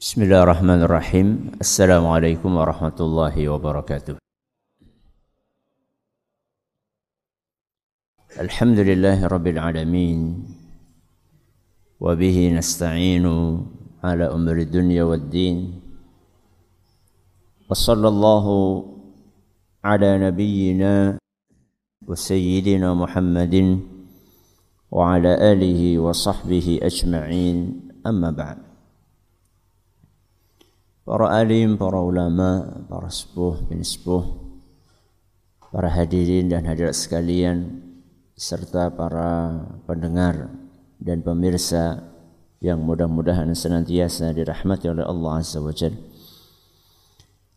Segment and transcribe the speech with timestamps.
[0.00, 1.28] بسم الله الرحمن الرحيم
[1.60, 4.16] السلام عليكم ورحمة الله وبركاته
[8.40, 10.18] الحمد لله رب العالمين
[12.00, 13.26] وبه نستعين
[14.04, 15.56] على أمر الدنيا والدين
[17.68, 18.46] وصلى الله
[19.84, 21.18] على نبينا
[22.08, 23.54] وسيدنا محمد
[24.90, 27.56] وعلى آله وصحبه أجمعين
[28.06, 28.69] أما بعد
[31.10, 34.22] para alim, para ulama, para sepuh, bin sepuh,
[35.74, 37.82] para hadirin dan hadirat sekalian,
[38.38, 39.58] serta para
[39.90, 40.54] pendengar
[41.02, 42.06] dan pemirsa
[42.62, 45.98] yang mudah-mudahan senantiasa dirahmati oleh Allah Azza wa Jalla.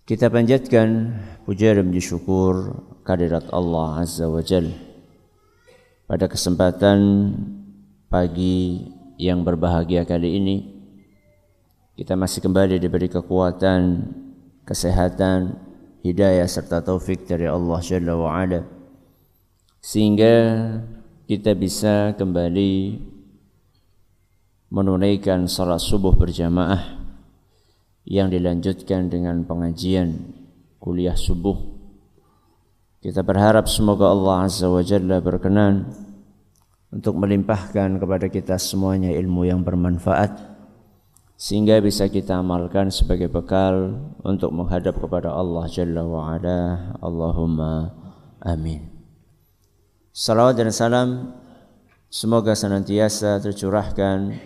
[0.01, 1.13] Kita panjatkan
[1.45, 4.73] puja dan puji syukur kehadirat Allah Azza wa Jal.
[6.09, 6.97] Pada kesempatan
[8.09, 8.89] pagi
[9.21, 10.72] yang berbahagia kali ini
[11.93, 14.09] kita masih kembali diberi kekuatan,
[14.65, 15.61] kesehatan,
[16.01, 18.65] hidayah serta taufik dari Allah Jalla wa Ala
[19.83, 20.33] sehingga
[21.29, 22.97] kita bisa kembali
[24.73, 27.03] menunaikan salat subuh berjamaah
[28.09, 30.33] yang dilanjutkan dengan pengajian
[30.81, 31.55] kuliah subuh.
[33.03, 35.93] Kita berharap semoga Allah Azza wa Jalla berkenan
[36.89, 40.52] untuk melimpahkan kepada kita semuanya ilmu yang bermanfaat
[41.35, 46.93] sehingga bisa kita amalkan sebagai bekal untuk menghadap kepada Allah Jalla wa Ala.
[47.01, 47.91] Allahumma
[48.39, 48.89] amin.
[50.13, 51.33] Salawat dan salam
[52.07, 54.37] semoga senantiasa tercurahkan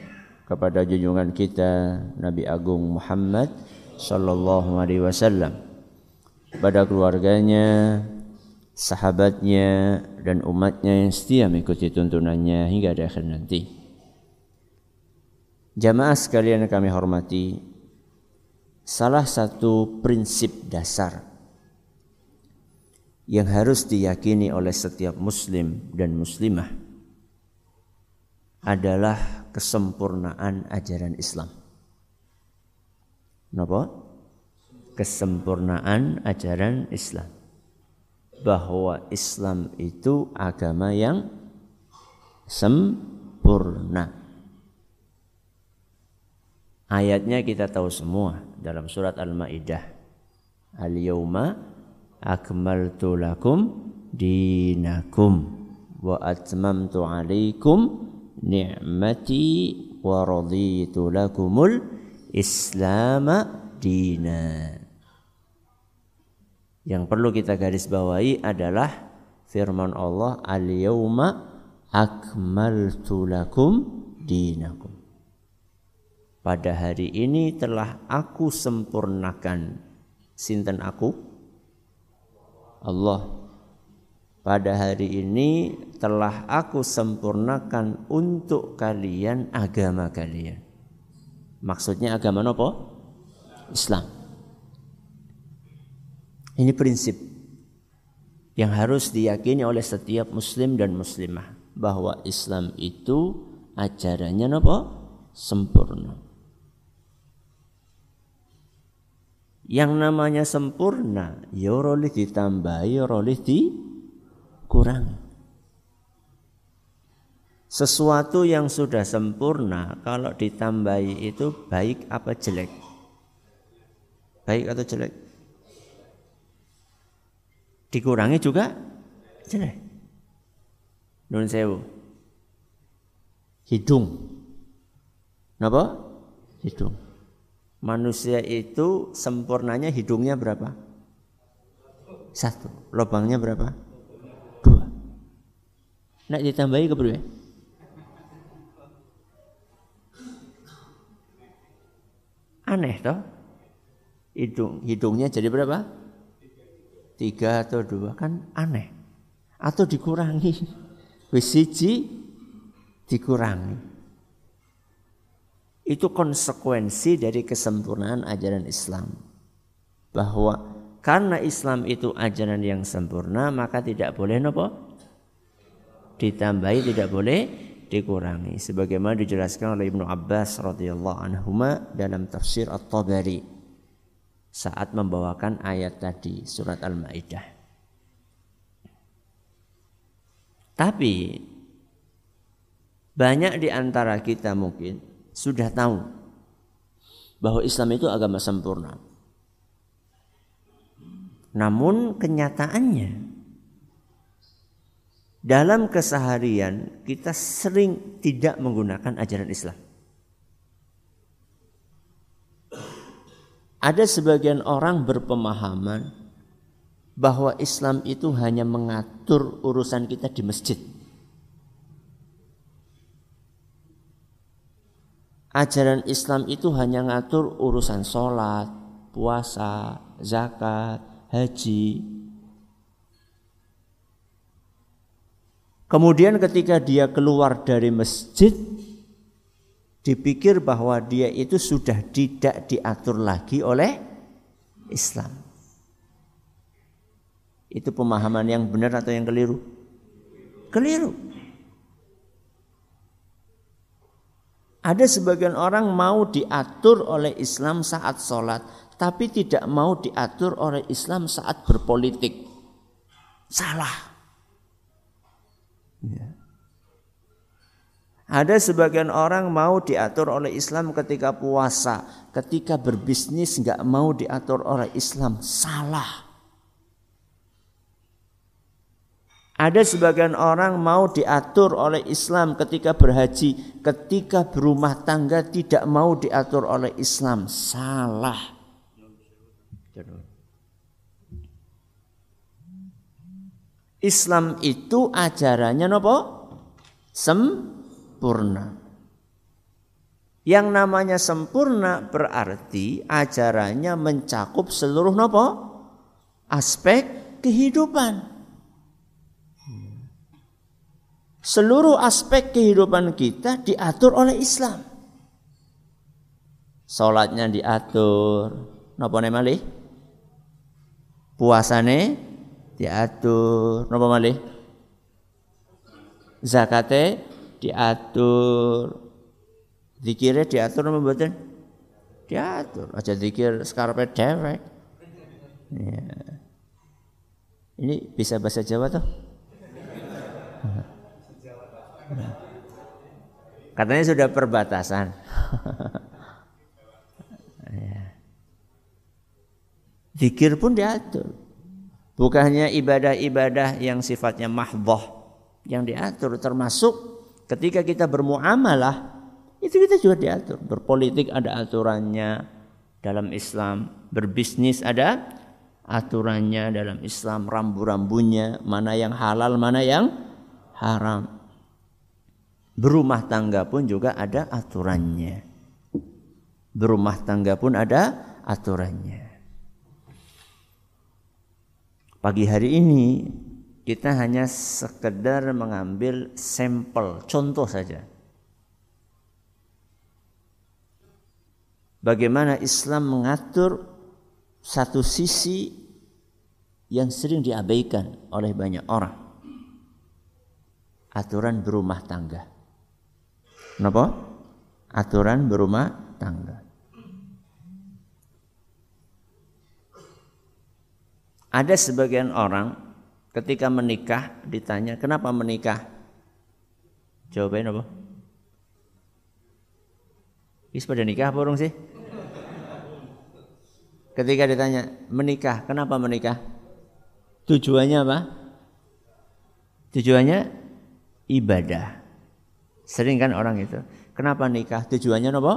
[0.47, 3.51] kepada junjungan kita Nabi Agung Muhammad
[3.99, 5.67] sallallahu alaihi wasallam
[6.57, 7.99] pada keluarganya,
[8.71, 13.59] sahabatnya dan umatnya yang setia mengikuti tuntunannya hingga di akhir nanti.
[15.77, 17.61] Jamaah sekalian yang kami hormati,
[18.81, 21.21] salah satu prinsip dasar
[23.29, 26.65] yang harus diyakini oleh setiap muslim dan muslimah
[28.65, 31.53] adalah kesempurnaan ajaran Islam.
[33.53, 33.93] Kenapa?
[34.97, 37.29] Kesempurnaan ajaran Islam.
[38.41, 41.29] Bahwa Islam itu agama yang
[42.49, 44.26] sempurna.
[46.87, 49.83] Ayatnya kita tahu semua dalam surat Al-Maidah.
[50.79, 51.51] Al-yauma
[52.23, 55.51] akmaltu lakum dinakum
[55.99, 58.07] wa atmamtu alaikum
[58.39, 59.47] ni'mati
[59.99, 61.83] wa raditu lakumul
[62.31, 64.79] islama dina.
[66.87, 69.11] Yang perlu kita garis bawahi adalah
[69.51, 71.51] firman Allah al-yauma
[71.91, 73.73] akmaltu lakum
[74.23, 74.96] dinakum.
[76.47, 79.83] Pada hari ini telah aku sempurnakan
[80.31, 81.11] sinten aku
[82.79, 83.51] Allah
[84.47, 90.63] pada hari ini telah aku sempurnakan untuk kalian agama kalian.
[91.59, 92.69] Maksudnya agama apa?
[93.75, 94.07] Islam.
[96.55, 97.19] Ini prinsip
[98.55, 103.35] yang harus diyakini oleh setiap muslim dan muslimah bahwa Islam itu
[103.75, 104.77] ajarannya apa?
[105.35, 106.26] Sempurna.
[109.67, 113.67] Yang namanya sempurna, ya rolih ditambahi, rolih di
[114.71, 115.27] kurang.
[117.67, 122.71] Sesuatu yang sudah sempurna kalau ditambahi itu baik apa jelek?
[124.47, 125.13] Baik atau jelek?
[127.91, 128.71] Dikurangi juga
[129.51, 129.75] jelek.
[131.27, 131.83] Nun sewu.
[133.67, 134.31] Hidung.
[135.59, 135.91] Napa?
[136.63, 137.06] Hidung.
[137.87, 140.75] Manusia itu sempurnanya hidungnya berapa?
[142.35, 142.67] Satu.
[142.91, 143.71] Lubangnya berapa?
[146.27, 147.21] Nak ditambahi ke ya?
[152.67, 153.23] Aneh toh?
[154.35, 155.87] Hidung, hidungnya jadi berapa?
[157.15, 158.91] Tiga atau dua kan aneh.
[159.55, 160.67] Atau dikurangi.
[161.31, 161.55] Wis
[163.07, 163.96] dikurangi.
[165.87, 169.15] Itu konsekuensi dari kesempurnaan ajaran Islam.
[170.11, 174.67] Bahwa karena Islam itu ajaran yang sempurna maka tidak boleh nopo
[176.19, 177.39] ditambahi tidak boleh
[177.87, 181.55] dikurangi sebagaimana dijelaskan oleh Ibnu Abbas radhiyallahu anhu
[181.95, 183.39] dalam tafsir At-Tabari
[184.51, 187.55] saat membawakan ayat tadi surat Al-Maidah.
[190.75, 191.15] Tapi
[193.17, 196.01] banyak di antara kita mungkin sudah tahu
[197.37, 198.97] bahwa Islam itu agama sempurna.
[201.53, 203.37] Namun kenyataannya
[205.45, 209.77] dalam keseharian kita sering tidak menggunakan ajaran Islam.
[213.77, 216.17] Ada sebagian orang berpemahaman
[217.13, 220.96] bahwa Islam itu hanya mengatur urusan kita di masjid.
[225.57, 228.69] Ajaran Islam itu hanya ngatur urusan sholat,
[229.09, 231.01] puasa, zakat,
[231.33, 232.05] haji.
[235.89, 238.53] Kemudian ketika dia keluar dari masjid,
[240.05, 243.97] dipikir bahwa dia itu sudah tidak diatur lagi oleh
[244.93, 245.31] Islam.
[247.67, 249.57] Itu pemahaman yang benar atau yang keliru?
[250.69, 251.26] Keliru.
[254.85, 258.61] Ada sebagian orang mau diatur oleh Islam saat sholat,
[258.97, 262.45] tapi tidak mau diatur oleh Islam saat berpolitik.
[263.47, 263.95] Salah.
[266.03, 266.37] Ya.
[268.27, 274.91] Ada sebagian orang mau diatur oleh Islam ketika puasa, ketika berbisnis nggak mau diatur oleh
[274.99, 276.26] Islam, salah.
[279.57, 286.69] Ada sebagian orang mau diatur oleh Islam ketika berhaji, ketika berumah tangga tidak mau diatur
[286.69, 288.37] oleh Islam, salah.
[293.97, 296.17] Islam itu ajarannya nopo?
[297.09, 298.77] Sempurna.
[300.45, 305.45] Yang namanya sempurna berarti ajarannya mencakup seluruh nopo?
[306.45, 308.36] Aspek kehidupan.
[311.47, 314.83] Seluruh aspek kehidupan kita diatur oleh Islam.
[316.83, 318.51] Salatnya diatur.
[318.99, 319.63] Napa malih?
[321.39, 322.27] Puasane
[322.77, 324.37] diatur napa malih
[326.45, 327.17] zakate
[327.57, 328.93] diatur
[329.97, 331.33] zikire diatur napa mboten
[332.29, 334.61] diatur aja zikir sekarepe dewek
[335.73, 336.05] ya.
[337.81, 339.05] ini bisa bahasa Jawa tuh
[343.77, 345.13] katanya sudah perbatasan
[347.71, 348.01] ya.
[350.17, 351.47] zikir pun diatur
[352.17, 355.29] Bukannya ibadah-ibadah yang sifatnya mahdoh
[355.69, 356.97] yang diatur termasuk
[357.45, 359.21] ketika kita bermuamalah
[359.61, 360.57] itu kita juga diatur.
[360.57, 362.41] Berpolitik ada aturannya
[363.05, 365.29] dalam Islam, berbisnis ada
[365.85, 370.09] aturannya dalam Islam, rambu-rambunya, mana yang halal, mana yang
[370.73, 371.36] haram.
[372.77, 375.41] Berumah tangga pun juga ada aturannya.
[376.77, 379.25] Berumah tangga pun ada aturannya.
[382.21, 383.05] Pagi hari ini
[383.81, 388.05] kita hanya sekedar mengambil sampel, contoh saja.
[391.97, 393.89] Bagaimana Islam mengatur
[394.61, 395.73] satu sisi
[396.93, 399.17] yang sering diabaikan oleh banyak orang.
[401.09, 402.56] Aturan berumah tangga.
[403.77, 404.09] Kenapa?
[404.89, 406.65] Aturan berumah tangga.
[411.53, 412.73] Ada sebagian orang
[413.37, 415.85] ketika menikah ditanya kenapa menikah?
[417.29, 417.83] Jawabannya apa?
[420.73, 421.71] Is pada nikah apa sih?
[424.17, 426.41] Ketika ditanya menikah, kenapa menikah?
[427.45, 428.17] Tujuannya apa?
[429.93, 430.39] Tujuannya
[431.29, 432.06] ibadah.
[432.87, 433.83] Sering kan orang itu.
[434.15, 434.87] Kenapa nikah?
[434.87, 435.53] Tujuannya apa?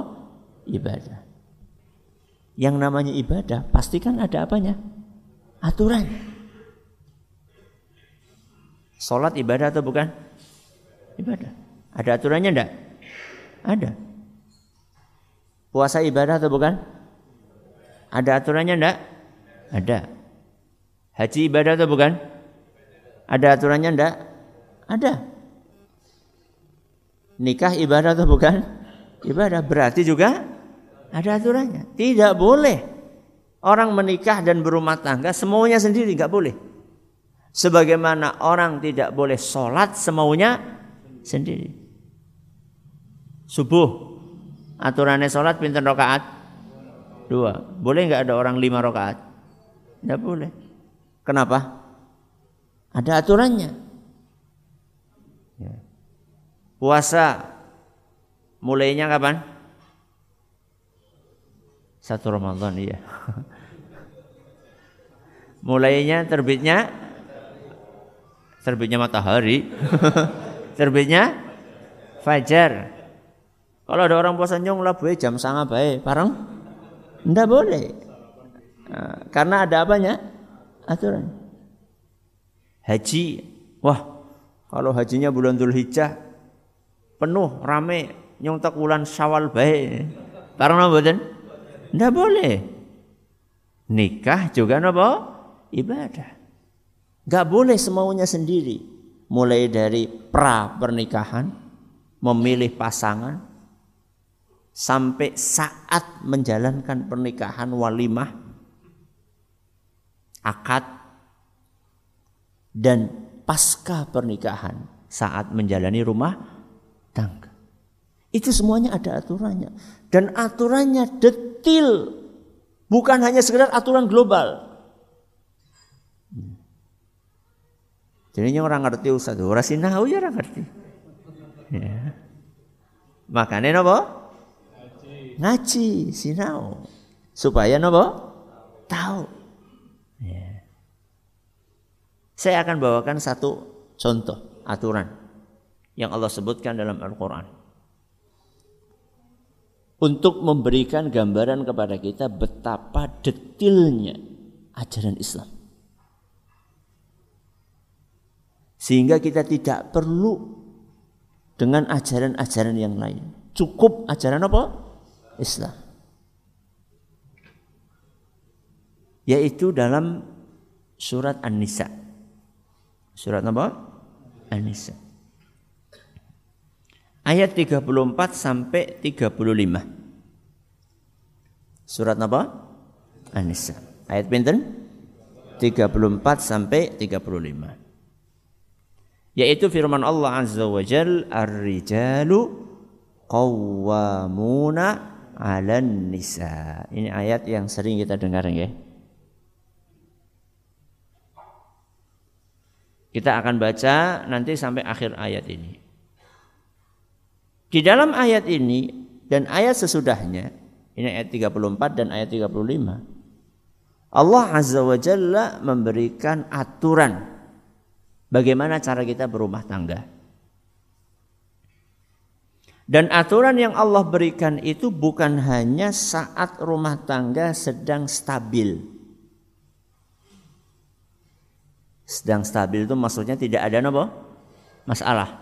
[0.67, 1.19] Ibadah.
[2.59, 4.75] Yang namanya ibadah pasti kan ada apanya?
[5.61, 6.09] aturan.
[8.97, 10.09] Sholat ibadah atau bukan?
[11.17, 11.53] Ibadah.
[11.93, 12.69] Ada aturannya enggak?
[13.65, 13.89] Ada.
[15.73, 16.77] Puasa ibadah atau bukan?
[18.11, 18.97] Ada aturannya enggak?
[19.71, 19.99] Ada.
[21.17, 22.11] Haji ibadah atau bukan?
[23.25, 24.13] Ada aturannya enggak?
[24.89, 25.30] Ada.
[27.41, 28.61] Nikah ibadah atau bukan?
[29.25, 30.45] Ibadah berarti juga
[31.09, 31.97] ada aturannya.
[31.97, 33.01] Tidak boleh
[33.61, 36.53] Orang menikah dan berumah tangga semuanya sendiri nggak boleh.
[37.53, 40.57] Sebagaimana orang tidak boleh sholat semaunya
[41.21, 41.69] sendiri.
[43.45, 44.17] Subuh
[44.81, 46.25] aturannya sholat pinter rokaat
[47.29, 47.61] dua.
[47.61, 49.21] Boleh nggak ada orang lima rokaat?
[50.01, 50.49] Nggak boleh.
[51.21, 51.85] Kenapa?
[52.97, 53.90] Ada aturannya.
[56.81, 57.45] Puasa
[58.57, 59.37] mulainya kapan?
[62.01, 62.97] Satu Ramadan iya.
[65.69, 66.89] Mulainya terbitnya
[68.65, 69.69] terbitnya matahari.
[70.81, 71.53] terbitnya
[72.25, 72.89] fajar.
[73.85, 76.33] Kalau ada orang puasa nyong lah jam sangat baik, bareng?
[77.29, 77.85] Ndak boleh.
[78.89, 80.17] Nah, karena ada apanya?
[80.89, 81.29] Aturan.
[82.81, 83.45] Haji,
[83.85, 84.25] wah
[84.73, 86.30] kalau hajinya bulan Dhul Hijjah
[87.21, 90.09] penuh rame nyong tak bulan Syawal baik.
[90.57, 91.13] Bareng apa
[91.93, 92.53] Ndak boleh.
[93.91, 95.09] Nikah juga apa?
[95.69, 96.29] Ibadah.
[97.27, 98.81] Gak boleh semaunya sendiri.
[99.31, 101.47] Mulai dari pra pernikahan,
[102.19, 103.39] memilih pasangan,
[104.75, 108.27] sampai saat menjalankan pernikahan walimah,
[110.43, 110.83] akad,
[112.75, 113.07] dan
[113.47, 116.60] pasca pernikahan saat menjalani rumah.
[118.31, 119.75] Itu semuanya ada aturannya.
[120.07, 122.19] Dan aturannya detil.
[122.87, 124.71] Bukan hanya sekedar aturan global.
[128.31, 129.35] Jadi orang ngerti Ustaz.
[129.39, 130.61] Orang sinau ya orang ngerti.
[131.75, 132.15] Ya.
[133.27, 133.97] Makanya apa?
[134.75, 135.15] Ngaji.
[135.39, 136.87] Ngaji, sinau.
[137.35, 138.05] Supaya apa?
[138.87, 139.23] Tahu.
[140.23, 140.63] Ya.
[142.39, 143.67] Saya akan bawakan satu
[143.99, 145.11] contoh aturan
[145.99, 147.60] yang Allah sebutkan dalam Al-Quran
[150.01, 154.17] untuk memberikan gambaran kepada kita betapa detilnya
[154.73, 155.45] ajaran Islam.
[158.81, 160.57] Sehingga kita tidak perlu
[161.53, 163.21] dengan ajaran-ajaran yang lain.
[163.53, 164.73] Cukup ajaran apa?
[165.37, 165.77] Islam.
[169.29, 170.25] Yaitu dalam
[170.97, 171.85] surat An-Nisa.
[173.13, 173.69] Surat apa?
[174.49, 175.10] An-Nisa
[177.25, 177.85] ayat 34
[178.33, 179.85] sampai 35.
[181.85, 182.41] Surat apa?
[183.35, 183.75] An-Nisa.
[184.07, 184.81] Ayat pinten?
[185.61, 187.77] 34 sampai 35.
[189.37, 192.67] Yaitu firman Allah Azza wa Jal, Ar-rijalu
[193.31, 194.87] qawwamuna
[195.39, 196.83] 'alan nisa.
[196.91, 198.67] Ini ayat yang sering kita dengar ya.
[203.11, 205.90] Kita akan baca nanti sampai akhir ayat ini.
[207.71, 208.91] Di dalam ayat ini
[209.31, 210.51] dan ayat sesudahnya,
[210.99, 212.51] ini ayat 34 dan ayat 35.
[214.11, 217.31] Allah Azza wa Jalla memberikan aturan
[218.27, 220.03] bagaimana cara kita berumah tangga.
[222.91, 228.83] Dan aturan yang Allah berikan itu bukan hanya saat rumah tangga sedang stabil.
[232.03, 234.11] Sedang stabil itu maksudnya tidak ada apa?
[234.83, 235.40] Masalah.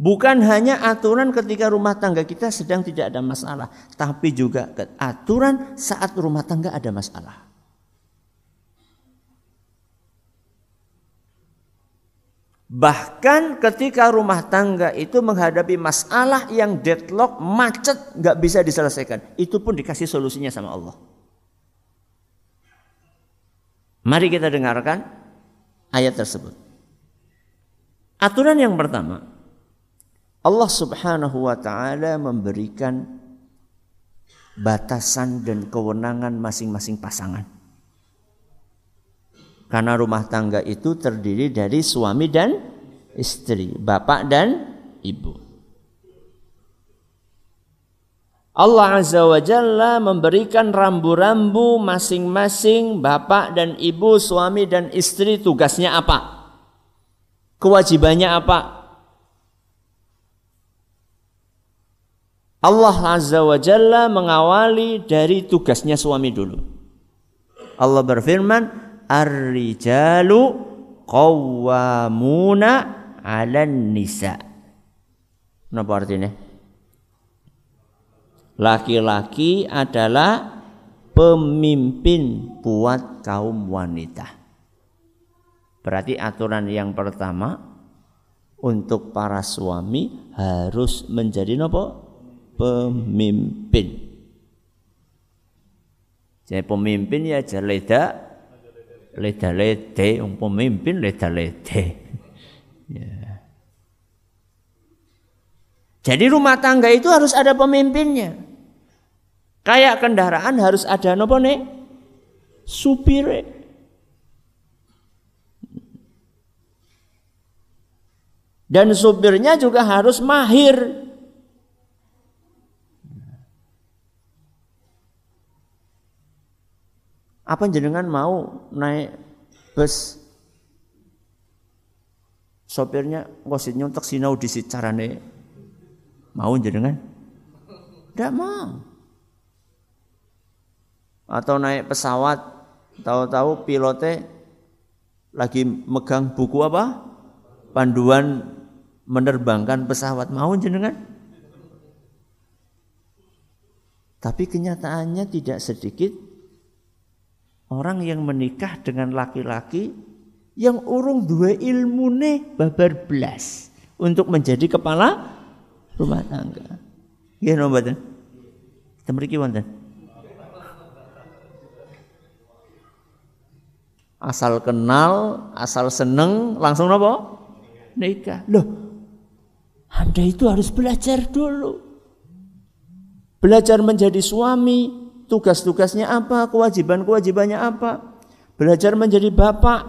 [0.00, 6.16] Bukan hanya aturan ketika rumah tangga kita sedang tidak ada masalah, tapi juga aturan saat
[6.16, 7.52] rumah tangga ada masalah.
[12.72, 19.36] Bahkan ketika rumah tangga itu menghadapi masalah yang deadlock, macet, nggak bisa diselesaikan.
[19.36, 20.96] Itu pun dikasih solusinya sama Allah.
[24.08, 25.04] Mari kita dengarkan
[25.92, 26.56] ayat tersebut.
[28.16, 29.31] Aturan yang pertama,
[30.42, 33.06] Allah Subhanahu wa taala memberikan
[34.58, 37.46] batasan dan kewenangan masing-masing pasangan.
[39.70, 42.58] Karena rumah tangga itu terdiri dari suami dan
[43.16, 45.32] istri, bapak dan ibu.
[48.52, 56.52] Allah Azza wa Jalla memberikan rambu-rambu masing-masing bapak dan ibu, suami dan istri tugasnya apa?
[57.56, 58.81] Kewajibannya apa?
[62.62, 66.62] Allah Azza wa Jalla mengawali dari tugasnya suami dulu.
[67.74, 68.62] Allah berfirman,
[69.10, 70.40] Ar-rijalu
[71.10, 72.72] qawwamuna
[73.18, 74.38] 'alan nisa.
[75.74, 76.30] Apa artinya?
[78.62, 80.62] Laki-laki adalah
[81.12, 84.38] pemimpin buat kaum wanita.
[85.82, 87.58] Berarti aturan yang pertama
[88.62, 92.01] untuk para suami harus menjadi nopo
[92.62, 93.86] pemimpin.
[96.46, 98.02] Jadi pemimpin ya aja leda
[99.18, 101.84] leda lede, um pemimpin leda lede.
[102.92, 103.40] Ya.
[106.04, 108.36] Jadi rumah tangga itu harus ada pemimpinnya.
[109.64, 111.64] Kayak kendaraan harus ada nopo nih?
[112.68, 113.48] Supire.
[118.68, 121.01] Dan supirnya juga harus mahir
[127.42, 129.18] Apa jenengan mau naik
[129.74, 130.22] bus
[132.70, 135.18] sopirnya ngosit nyontek sinau di carane
[136.38, 136.96] mau jenengan?
[138.12, 138.78] Tidak mau.
[141.26, 142.38] Atau naik pesawat,
[143.02, 144.22] tahu-tahu pilotnya
[145.32, 147.08] lagi megang buku apa?
[147.72, 148.52] Panduan
[149.08, 150.28] menerbangkan pesawat.
[150.28, 150.92] Mau jenengan?
[154.22, 156.31] Tapi kenyataannya tidak sedikit
[157.72, 159.96] orang yang menikah dengan laki-laki
[160.52, 165.32] yang urung dua ilmune babar belas untuk menjadi kepala
[165.96, 166.76] rumah tangga.
[167.40, 167.96] Ya no mboten?
[169.08, 169.64] Temriki wonten.
[174.22, 177.42] Asal kenal, asal seneng, langsung nopo?
[177.98, 178.46] Nikah.
[178.46, 178.62] Loh,
[179.90, 181.82] Anda itu harus belajar dulu.
[183.42, 185.01] Belajar menjadi suami,
[185.32, 188.20] tugas-tugasnya apa, kewajiban-kewajibannya apa.
[188.60, 189.80] Belajar menjadi bapak,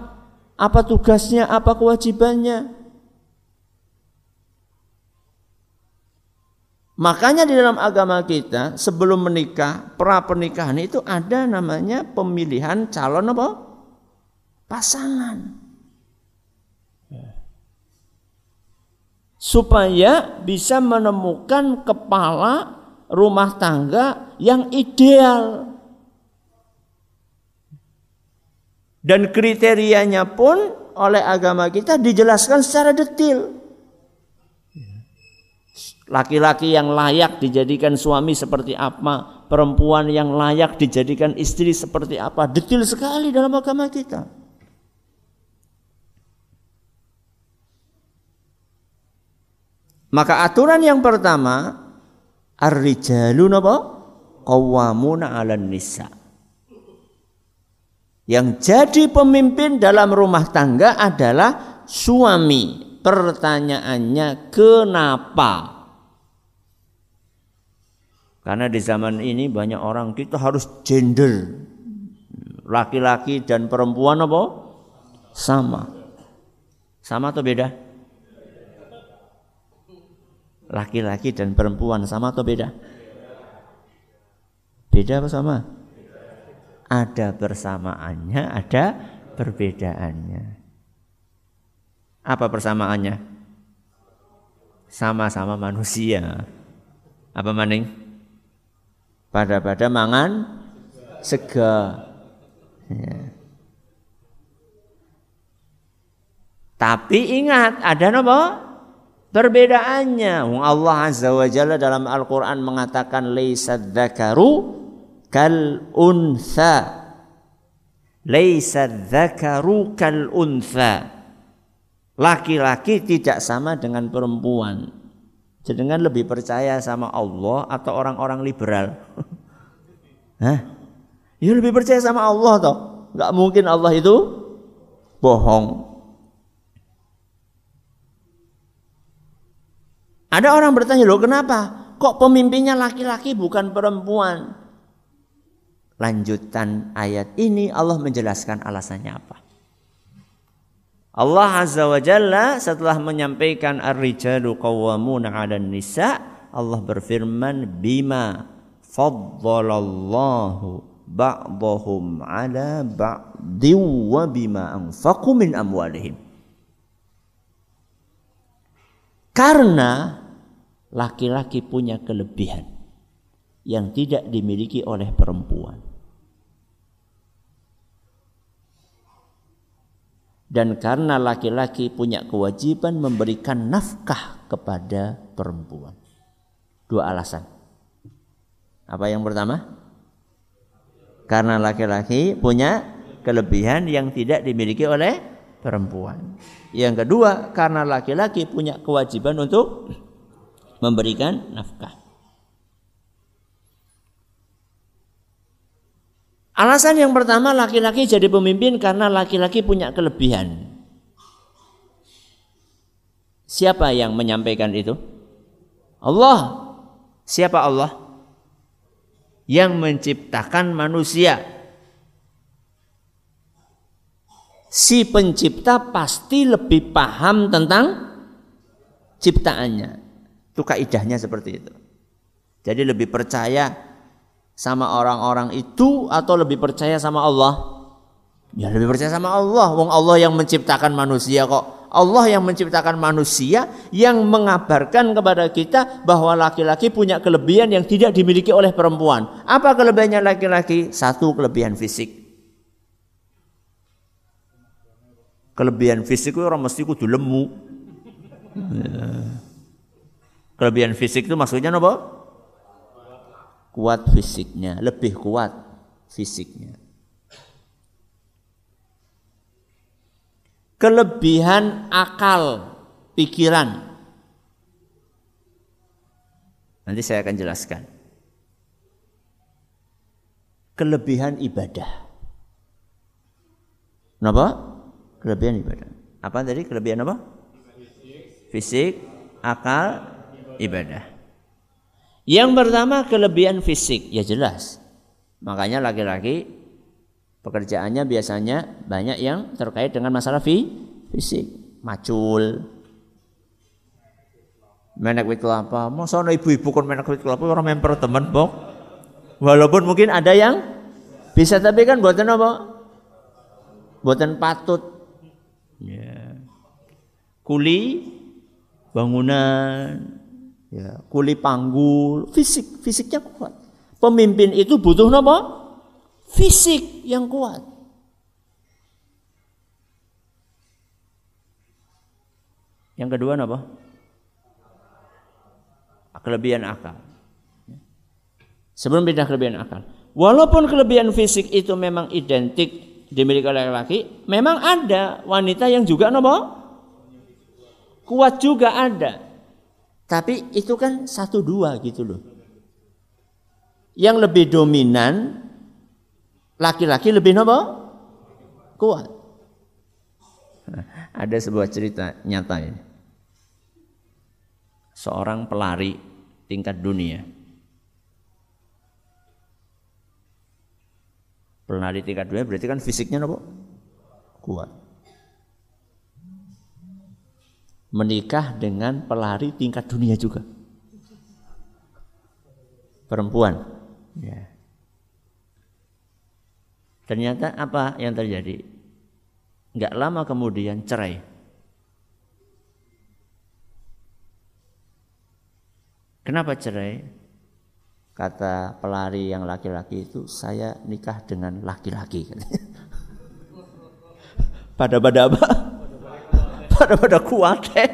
[0.55, 2.71] apa tugasnya, apa kewajibannya.
[6.95, 13.47] Makanya di dalam agama kita sebelum menikah, pra pernikahan itu ada namanya pemilihan calon apa?
[14.71, 15.59] Pasangan.
[19.35, 22.82] Supaya bisa menemukan kepala
[23.13, 25.69] rumah tangga yang ideal.
[29.03, 30.57] Dan kriterianya pun
[30.97, 33.61] oleh agama kita dijelaskan secara detail.
[36.09, 42.83] Laki-laki yang layak dijadikan suami seperti apa, perempuan yang layak dijadikan istri seperti apa, detail
[42.87, 44.23] sekali dalam agama kita.
[50.13, 51.82] Maka aturan yang pertama,
[52.63, 53.75] ar-rijalu napa?
[54.47, 56.07] Qawwamuna 'alan nisa.
[58.23, 62.95] Yang jadi pemimpin dalam rumah tangga adalah suami.
[63.03, 65.51] Pertanyaannya kenapa?
[68.43, 71.51] Karena di zaman ini banyak orang kita harus gender.
[72.63, 74.41] Laki-laki dan perempuan apa?
[75.35, 75.83] Sama.
[77.03, 77.71] Sama atau beda?
[80.73, 82.73] Laki-laki dan perempuan sama atau beda?
[84.89, 85.61] Beda apa sama?
[86.89, 88.83] Ada persamaannya, ada
[89.37, 90.43] perbedaannya.
[92.25, 93.21] Apa persamaannya?
[94.89, 96.45] Sama-sama manusia.
[97.33, 98.03] Apa maning?
[99.33, 100.61] pada-pada mangan
[101.25, 102.05] sega.
[102.93, 103.33] Ya.
[106.77, 108.39] Tapi ingat ada apa?
[109.33, 110.45] Perbedaannya.
[110.61, 114.77] Allah Azza wa Jalla dalam Al-Qur'an mengatakan laisa dzakaru
[115.33, 117.01] kal untha.
[118.29, 121.09] Laisa dzakaru kal untha.
[122.13, 124.93] Laki-laki tidak sama dengan perempuan.
[125.65, 128.93] Jenengan lebih percaya sama Allah atau orang-orang liberal?
[130.45, 130.59] Hah?
[131.41, 132.77] Ya lebih percaya sama Allah toh.
[133.17, 134.13] Gak mungkin Allah itu
[135.17, 135.92] bohong.
[140.33, 141.93] Ada orang bertanya, loh kenapa?
[142.01, 144.57] Kok pemimpinnya laki-laki bukan perempuan?
[146.01, 149.37] Lanjutan ayat ini Allah menjelaskan alasannya apa.
[151.13, 156.17] Allah Azza wa Jalla setelah menyampaikan ar-rijalu qawwamuna 'alan nisa,
[156.49, 158.49] Allah berfirman bima
[158.81, 160.81] faddalallahu
[161.13, 166.17] ba'dahum 'ala ba'di wa bima anfaqu min amwalihim.
[169.37, 170.22] Karena
[170.93, 172.69] laki-laki punya kelebihan
[173.65, 175.93] yang tidak dimiliki oleh perempuan.
[180.53, 185.97] dan karena laki-laki punya kewajiban memberikan nafkah kepada perempuan.
[186.85, 187.41] Dua alasan.
[188.85, 189.81] Apa yang pertama?
[191.25, 192.85] Karena laki-laki punya
[193.25, 195.17] kelebihan yang tidak dimiliki oleh
[195.57, 196.37] perempuan.
[196.69, 199.89] Yang kedua, karena laki-laki punya kewajiban untuk
[200.83, 201.95] memberikan nafkah.
[206.53, 210.69] Alasan yang pertama laki-laki jadi pemimpin karena laki-laki punya kelebihan.
[213.47, 214.93] Siapa yang menyampaikan itu?
[215.97, 216.61] Allah.
[217.25, 217.95] Siapa Allah?
[219.49, 221.41] Yang menciptakan manusia.
[224.73, 228.13] Si pencipta pasti lebih paham tentang
[229.21, 230.02] ciptaannya.
[230.53, 231.73] Itu kaidahnya seperti itu.
[232.61, 233.73] Jadi lebih percaya
[234.53, 237.53] sama orang-orang itu atau lebih percaya sama Allah?
[238.53, 239.73] Ya lebih percaya sama Allah.
[239.73, 241.89] Wong Allah yang menciptakan manusia kok.
[241.93, 248.49] Allah yang menciptakan manusia yang mengabarkan kepada kita bahwa laki-laki punya kelebihan yang tidak dimiliki
[248.49, 249.45] oleh perempuan.
[249.45, 250.89] Apa kelebihannya laki-laki?
[250.89, 252.21] Satu kelebihan fisik.
[255.53, 257.43] Kelebihan fisik itu orang mesti kudu lemu.
[260.53, 262.13] Kelebihan fisik itu maksudnya apa?
[263.73, 265.49] kuat fisiknya, lebih kuat
[266.05, 266.77] fisiknya.
[270.77, 272.69] Kelebihan akal,
[273.17, 273.97] pikiran.
[276.85, 277.81] Nanti saya akan jelaskan.
[280.77, 281.87] Kelebihan ibadah.
[284.19, 284.45] Kenapa?
[285.23, 285.89] Kelebihan ibadah.
[286.19, 287.15] Apa tadi kelebihan apa?
[288.51, 288.99] Fisik,
[289.39, 290.12] akal,
[290.59, 291.03] ibadah.
[292.23, 294.79] Yang pertama kelebihan fisik, ya jelas.
[295.43, 296.47] Makanya laki-laki
[297.43, 300.63] pekerjaannya biasanya banyak yang terkait dengan masalah fi,
[301.11, 301.43] fisik,
[301.83, 302.63] macul.
[304.95, 308.51] Menek wit kelapa, masa ibu-ibu kon menek wit kelapa orang memper teman bok.
[309.43, 310.63] Walaupun mungkin ada yang
[311.35, 312.51] bisa tapi kan buatan apa?
[313.99, 314.79] Buatan patut.
[315.83, 316.39] Ya.
[317.43, 318.07] Kuli
[318.95, 320.22] bangunan
[320.73, 323.53] ya, kuli panggul, fisik, fisiknya kuat.
[324.01, 325.37] Pemimpin itu butuh apa?
[326.33, 327.61] Fisik yang kuat.
[332.97, 333.57] Yang kedua apa?
[336.23, 336.95] Kelebihan akal.
[338.73, 339.83] Sebelum pindah kelebihan akal.
[340.13, 342.69] Walaupun kelebihan fisik itu memang identik
[343.09, 346.35] dimiliki oleh laki-laki, memang ada wanita yang juga apa?
[348.03, 349.22] Kuat juga ada.
[350.13, 352.21] Tapi itu kan satu dua gitu loh.
[353.97, 355.41] Yang lebih dominan
[356.61, 357.57] laki-laki lebih nopo
[358.77, 359.09] kuat.
[361.25, 362.81] Ada sebuah cerita nyata ini.
[364.93, 365.97] Seorang pelari
[366.45, 367.25] tingkat dunia.
[371.65, 373.41] Pelari tingkat dunia berarti kan fisiknya nopo
[374.45, 374.82] kuat.
[377.93, 380.41] Menikah dengan pelari tingkat dunia juga.
[383.05, 383.61] Perempuan.
[384.17, 384.49] Ya.
[387.05, 388.65] Ternyata apa yang terjadi?
[389.77, 391.21] Enggak lama kemudian cerai.
[396.25, 397.05] Kenapa cerai?
[398.13, 402.29] Kata pelari yang laki-laki itu, saya nikah dengan laki-laki.
[404.79, 405.62] pada pada apa?
[406.87, 407.91] Pada kuat eh.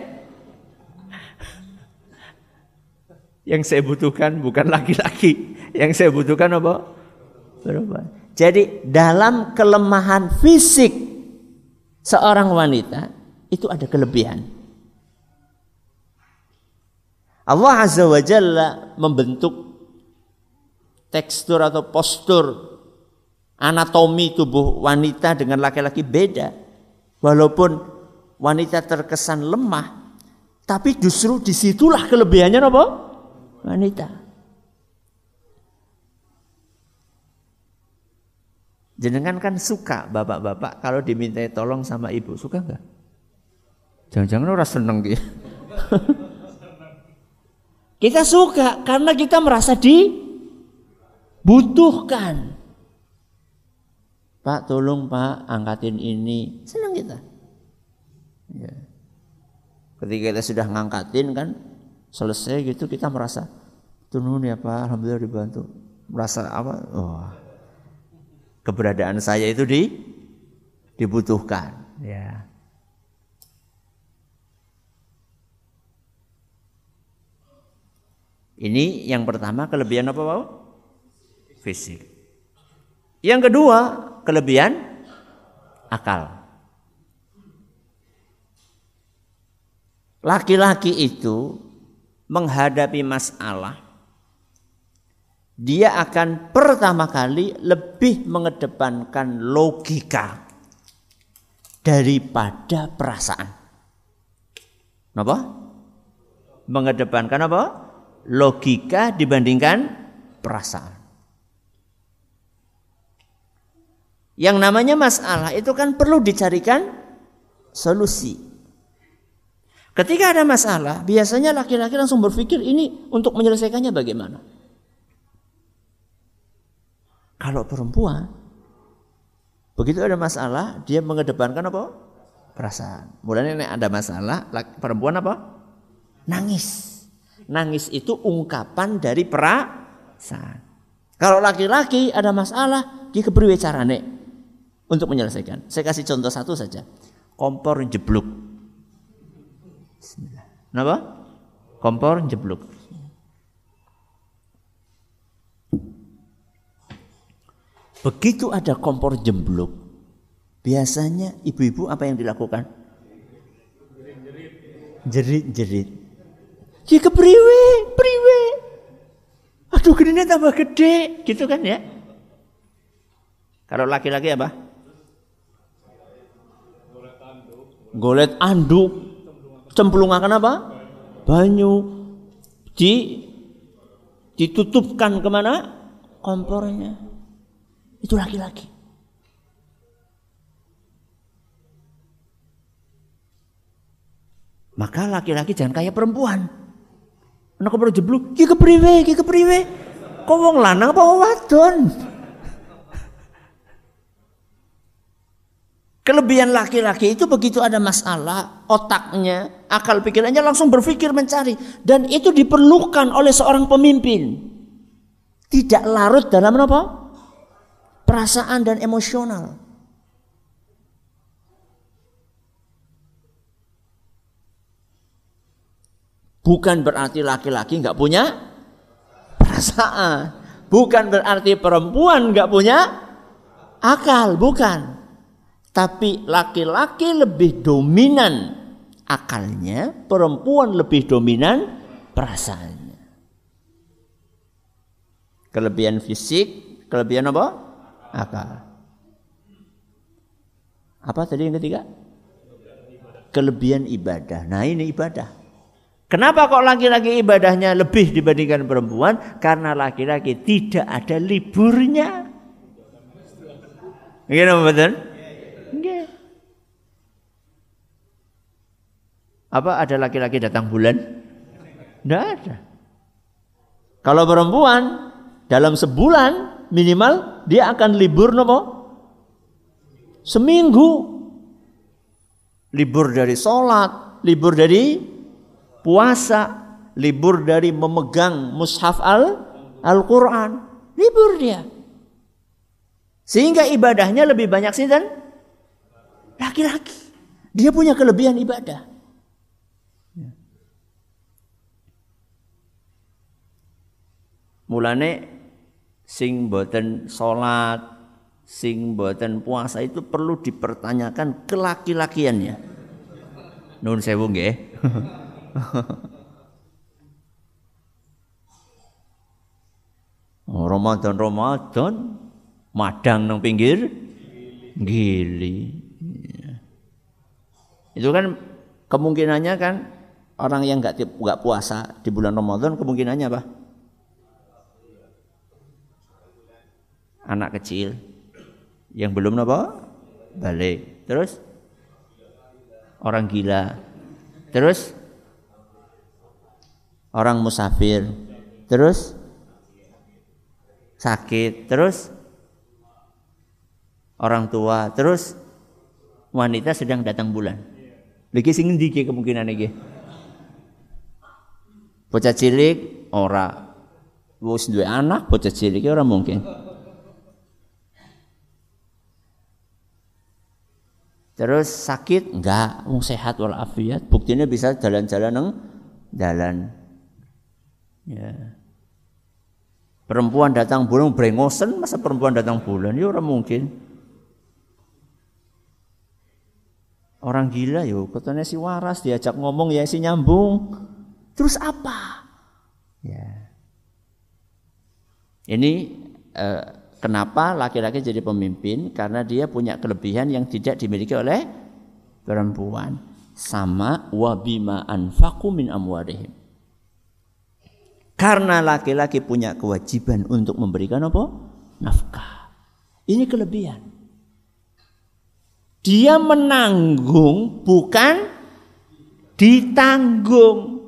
[3.49, 6.85] Yang saya butuhkan bukan laki-laki, yang saya butuhkan apa?
[7.65, 8.05] Perempuan.
[8.37, 10.93] Jadi dalam kelemahan fisik
[12.05, 13.09] seorang wanita
[13.49, 14.45] itu ada kelebihan.
[17.49, 19.53] Allah Azza wa Jalla membentuk
[21.09, 22.45] tekstur atau postur
[23.57, 26.53] anatomi tubuh wanita dengan laki-laki beda.
[27.19, 27.98] Walaupun
[28.39, 30.15] wanita terkesan lemah,
[30.63, 32.83] tapi justru di situlah kelebihannya apa?
[33.67, 34.29] Wanita.
[38.99, 42.83] Jenengan kan suka bapak-bapak kalau dimintai tolong sama ibu, suka nggak?
[44.11, 45.15] Jangan-jangan orang seneng gitu.
[48.03, 52.59] kita suka karena kita merasa dibutuhkan.
[54.43, 56.67] Pak tolong pak angkatin ini.
[56.67, 57.28] Senang kita.
[58.55, 58.73] Ya.
[59.99, 61.49] Ketika kita sudah ngangkatin kan
[62.09, 63.45] selesai gitu kita merasa
[64.09, 65.69] tunun ya Pak, alhamdulillah dibantu.
[66.09, 66.73] Merasa apa?
[66.89, 67.25] Oh,
[68.65, 69.81] keberadaan saya itu di
[70.97, 71.85] dibutuhkan.
[72.01, 72.49] Ya.
[78.59, 80.43] Ini yang pertama kelebihan apa Pak?
[81.63, 82.03] Fisik.
[83.23, 83.77] Yang kedua
[84.27, 85.03] kelebihan
[85.91, 86.38] akal.
[90.19, 91.55] Laki-laki itu
[92.27, 93.89] menghadapi masalah
[95.59, 100.47] dia akan pertama kali lebih mengedepankan logika
[101.83, 103.49] daripada perasaan.
[105.19, 105.37] Apa?
[106.63, 107.63] Mengedepankan apa?
[108.31, 109.83] Logika dibandingkan
[110.39, 110.95] perasaan.
[114.39, 116.87] Yang namanya masalah itu kan perlu dicarikan
[117.75, 118.39] solusi.
[119.97, 124.39] Ketika ada masalah, biasanya laki-laki langsung berpikir ini untuk menyelesaikannya bagaimana.
[127.39, 128.27] Kalau perempuan
[129.79, 131.83] begitu ada masalah dia mengedepankan apa?
[132.51, 133.23] Perasaan.
[133.23, 134.51] Mulanya ada masalah
[134.83, 135.63] perempuan apa?
[136.27, 136.99] Nangis.
[137.47, 140.59] Nangis itu ungkapan dari perasaan.
[141.19, 143.99] Kalau laki-laki ada masalah, dia kepriwe carane
[144.87, 145.67] untuk menyelesaikan.
[145.67, 146.83] Saya kasih contoh satu saja.
[147.35, 148.48] Kompor jeblok.
[150.19, 150.45] Bismillah.
[150.75, 150.95] Kenapa?
[151.79, 152.67] Kompor jeblok.
[157.99, 159.75] Begitu ada kompor jemblok,
[160.63, 162.63] biasanya ibu-ibu apa yang dilakukan?
[165.03, 165.87] Jerit-jerit.
[166.87, 167.61] Ki kepriwe,
[167.95, 168.39] priwe.
[169.75, 171.83] Aduh gedenya tambah gede, gitu kan ya?
[173.67, 174.47] Kalau laki-laki apa?
[177.91, 179.08] Golet anduk.
[179.73, 180.53] Cemplungakan apa?
[181.25, 181.73] Banyu.
[182.73, 183.25] Di
[184.39, 185.53] ditutupkan ke mana?
[186.23, 186.95] Kompornya.
[187.99, 188.79] Itu laki-laki.
[194.79, 196.47] Maka laki-laki jangan kayak perempuan.
[197.59, 199.57] Anak perlu jeblok, ki kepriwe, ki kepriwe.
[200.23, 201.75] Kok wong lanang apa wadon?
[206.09, 211.53] Kelebihan laki-laki itu begitu ada masalah, otaknya, akal pikirannya langsung berpikir mencari.
[211.85, 214.41] Dan itu diperlukan oleh seorang pemimpin.
[215.53, 216.81] Tidak larut dalam apa?
[218.09, 219.53] perasaan dan emosional.
[226.41, 228.33] Bukan berarti laki-laki nggak punya
[229.37, 230.33] perasaan.
[230.73, 232.77] Bukan berarti perempuan nggak punya
[233.77, 234.98] akal, bukan.
[235.69, 238.57] Tapi laki-laki lebih dominan
[239.05, 241.81] akalnya, perempuan lebih dominan
[242.13, 242.97] perasaannya.
[245.49, 246.47] Kelebihan fisik,
[246.89, 247.69] kelebihan apa?
[248.09, 248.65] akal.
[251.05, 251.85] Apa tadi yang ketiga?
[253.29, 254.45] Kelebihan ibadah.
[254.49, 255.29] Nah ini ibadah.
[256.09, 259.37] Kenapa kok laki-laki ibadahnya lebih dibandingkan perempuan?
[259.37, 262.25] Karena laki-laki tidak ada liburnya.
[264.25, 265.08] Gitu betul?
[269.49, 270.95] Apa ada laki-laki datang bulan?
[272.05, 272.55] Tidak ada.
[274.05, 275.11] Kalau perempuan
[275.49, 278.59] dalam sebulan minimal dia akan libur nopo?
[280.21, 281.17] Seminggu.
[282.69, 285.01] Libur dari sholat libur dari
[285.81, 286.41] puasa
[286.93, 289.41] libur dari memegang mushaf al
[289.81, 290.61] al Quran
[290.93, 291.65] libur dia.
[293.25, 295.09] Sehingga ibadahnya lebih banyak sih dan
[296.37, 296.93] laki-laki.
[297.57, 298.88] Dia punya kelebihan ibadah
[304.69, 305.25] mulane
[306.05, 307.81] sing boten sholat,
[308.45, 312.55] sing boten puasa itu perlu dipertanyakan kelaki-lakiannya.
[313.81, 314.55] Nun sewu nggih.
[320.49, 322.17] Oh, Ramadan Ramadan
[322.73, 323.85] madang nang pinggir
[324.81, 325.77] gili.
[327.93, 328.33] Itu kan
[328.89, 329.75] kemungkinannya kan
[330.41, 333.58] orang yang nggak nggak puasa di bulan Ramadan kemungkinannya apa?
[337.29, 337.93] Anak kecil.
[338.89, 339.85] Yang belum apa?
[340.33, 341.05] Balik.
[341.05, 341.37] Terus?
[343.05, 343.77] Orang gila.
[344.49, 344.97] Terus?
[347.13, 348.09] Orang musafir.
[348.65, 349.13] Terus?
[350.97, 351.69] Sakit.
[351.69, 352.09] Terus?
[354.17, 354.89] Orang tua.
[354.97, 355.37] Terus?
[356.33, 357.61] Wanita sedang datang bulan.
[358.29, 359.69] Lagi sing ngendi kemungkinan iki?
[362.09, 363.69] Bocah cilik ora.
[364.41, 366.68] Wis duwe anak bocah cilik ora mungkin
[371.39, 374.03] Terus sakit enggak, mau sehat walafiat.
[374.11, 375.49] Buktinya bisa jalan-jalan neng
[376.11, 376.67] jalan.
[378.03, 378.59] Ya.
[380.03, 382.91] Perempuan datang bulan brengosen, masa perempuan datang bulan?
[382.99, 383.71] Ya orang mungkin.
[387.23, 390.75] Orang gila yuk, katanya si waras diajak ngomong ya si nyambung.
[391.39, 392.27] Terus apa?
[392.99, 393.47] Ya.
[395.47, 395.71] Ini
[396.35, 396.63] eh,
[396.99, 398.91] Kenapa laki-laki jadi pemimpin?
[398.91, 401.47] Karena dia punya kelebihan yang tidak dimiliki oleh
[402.27, 402.99] perempuan.
[403.31, 406.35] Sama wabima anfaku min amwarihim.
[408.19, 411.31] Karena laki-laki punya kewajiban untuk memberikan apa?
[411.79, 412.51] Nafkah.
[413.07, 413.79] Ini kelebihan.
[415.79, 418.27] Dia menanggung bukan
[419.39, 420.78] ditanggung.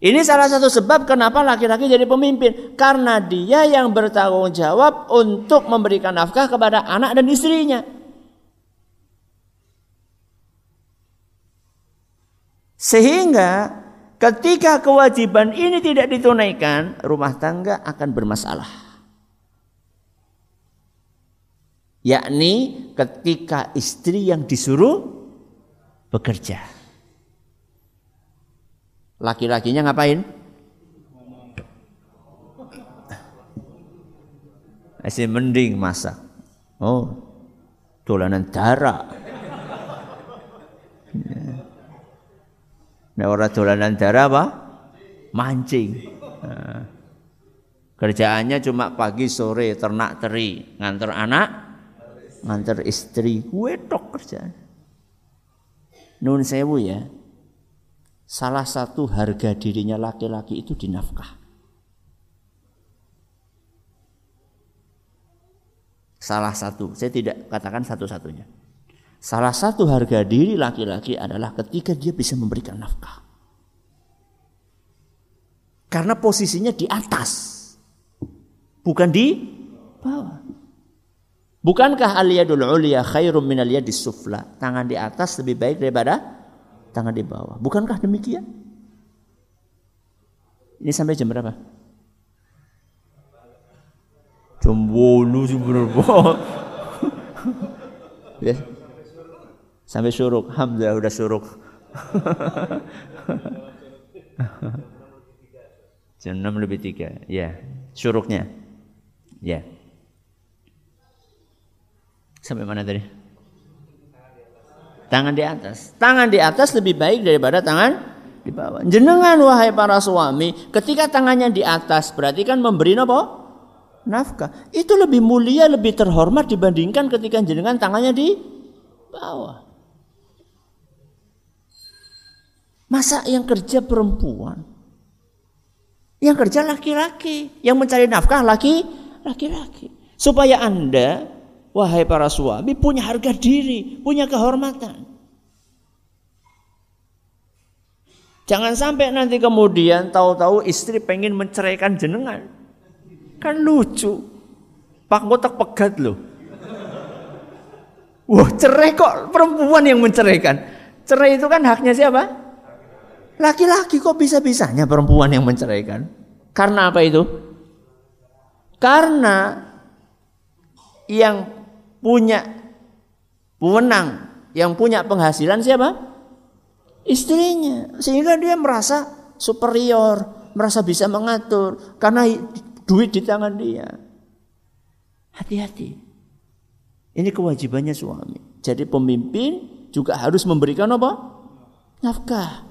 [0.00, 2.72] Ini salah satu sebab kenapa laki-laki jadi pemimpin.
[2.72, 7.84] Karena dia yang bertanggung jawab untuk memberikan nafkah kepada anak dan istrinya.
[12.80, 13.76] Sehingga
[14.16, 18.72] ketika kewajiban ini tidak ditunaikan, rumah tangga akan bermasalah.
[22.00, 25.28] Yakni ketika istri yang disuruh
[26.08, 26.79] bekerja.
[29.20, 30.24] Laki-lakinya ngapain?
[35.04, 36.16] Masih mending masak.
[36.80, 37.12] Oh,
[38.08, 39.04] dolanan darah.
[43.20, 44.44] Nah, orang dolanan darah apa?
[45.36, 45.88] Mancing.
[46.40, 46.80] Nah,
[48.00, 51.48] kerjaannya cuma pagi sore ternak teri, ngantar anak,
[52.40, 53.44] ngantar istri.
[53.52, 54.52] Wetok kerjaan.
[56.24, 57.19] Nun sewu ya
[58.30, 61.34] salah satu harga dirinya laki-laki itu dinafkah.
[66.22, 68.46] Salah satu, saya tidak katakan satu-satunya.
[69.18, 73.26] Salah satu harga diri laki-laki adalah ketika dia bisa memberikan nafkah.
[75.90, 77.58] Karena posisinya di atas,
[78.86, 79.26] bukan di
[79.98, 80.38] bawah.
[81.60, 84.54] Bukankah aliyadul uliya khairum min aliyadis sufla?
[84.56, 86.39] Tangan di atas lebih baik daripada
[86.90, 87.56] tangan di bawah.
[87.62, 88.44] Bukankah demikian?
[90.80, 91.52] Ini sampai jam berapa?
[94.60, 95.46] Jam bolu
[98.40, 98.56] ya.
[99.90, 100.54] Sampai suruk.
[100.54, 101.42] Alhamdulillah udah suruk.
[106.22, 107.26] jam 6 lebih 3.
[107.26, 107.58] Ya,
[107.90, 108.46] suruknya.
[109.42, 109.66] Ya.
[112.38, 113.02] Sampai mana tadi?
[115.10, 115.92] Tangan di atas.
[115.98, 117.98] Tangan di atas lebih baik daripada tangan
[118.46, 118.86] di bawah.
[118.86, 123.42] Jenengan wahai para suami, ketika tangannya di atas berarti kan memberi apa?
[124.06, 124.70] Nafkah.
[124.70, 128.38] Itu lebih mulia, lebih terhormat dibandingkan ketika jenengan tangannya di
[129.10, 129.66] bawah.
[132.90, 134.62] Masa yang kerja perempuan?
[136.22, 138.86] Yang kerja laki-laki, yang mencari nafkah laki
[139.26, 139.90] laki-laki.
[140.14, 141.39] Supaya Anda
[141.70, 145.06] Wahai para suami punya harga diri, punya kehormatan.
[148.50, 152.50] Jangan sampai nanti kemudian tahu-tahu istri pengen menceraikan jenengan.
[153.38, 154.18] Kan lucu.
[155.06, 156.18] Pak ngotak pegat loh.
[158.26, 160.58] Wah cerai kok perempuan yang menceraikan.
[161.06, 162.26] Cerai itu kan haknya siapa?
[163.38, 166.10] Laki-laki kok bisa-bisanya perempuan yang menceraikan.
[166.50, 167.22] Karena apa itu?
[168.82, 169.66] Karena
[171.06, 171.59] yang
[172.00, 172.42] punya
[173.60, 175.94] wewenang, yang punya penghasilan siapa?
[177.06, 178.00] Istrinya.
[178.00, 182.26] Sehingga dia merasa superior, merasa bisa mengatur karena
[182.88, 183.86] duit di tangan dia.
[185.36, 185.96] Hati-hati.
[187.14, 188.60] Ini kewajibannya suami.
[188.60, 191.16] Jadi pemimpin juga harus memberikan apa?
[192.04, 192.68] Nafkah.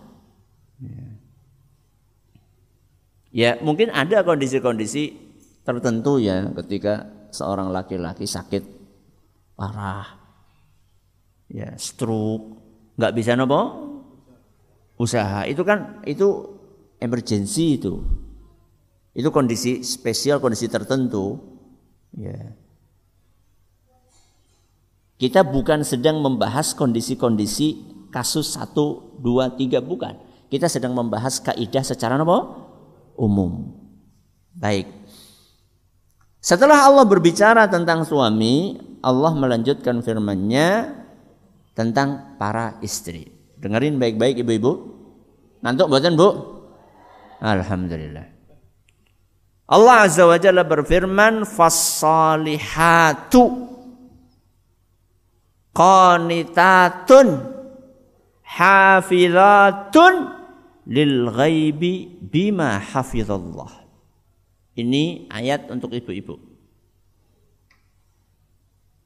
[3.29, 5.13] Ya, mungkin ada kondisi-kondisi
[5.61, 8.78] tertentu ya ketika seorang laki-laki sakit
[9.59, 10.07] parah.
[11.51, 12.55] Ya stroke.
[12.95, 13.61] Nggak bisa nopo?
[14.95, 15.43] Usaha.
[15.43, 16.55] Itu kan itu
[17.03, 17.99] emergency itu.
[19.11, 21.35] Itu kondisi spesial kondisi tertentu.
[22.15, 22.55] Ya.
[25.19, 30.15] Kita bukan sedang membahas kondisi-kondisi kasus satu dua tiga bukan.
[30.47, 32.39] Kita sedang membahas kaidah secara nopo?
[33.19, 33.75] Umum.
[34.55, 34.98] Baik
[36.39, 40.91] setelah Allah berbicara tentang suami Allah melanjutkan firman-Nya
[41.75, 43.31] tentang para istri.
[43.59, 44.71] Dengerin baik-baik ibu-ibu.
[45.63, 46.59] Nantuk buatan bu?
[47.39, 48.27] Alhamdulillah.
[49.69, 53.43] Allah Azza wa Jalla berfirman fassalihatu
[55.71, 57.27] qanitatun
[58.43, 60.13] hafizatun
[60.89, 63.78] lil ghaibi bima hafizallah.
[64.79, 66.39] Ini ayat untuk ibu-ibu.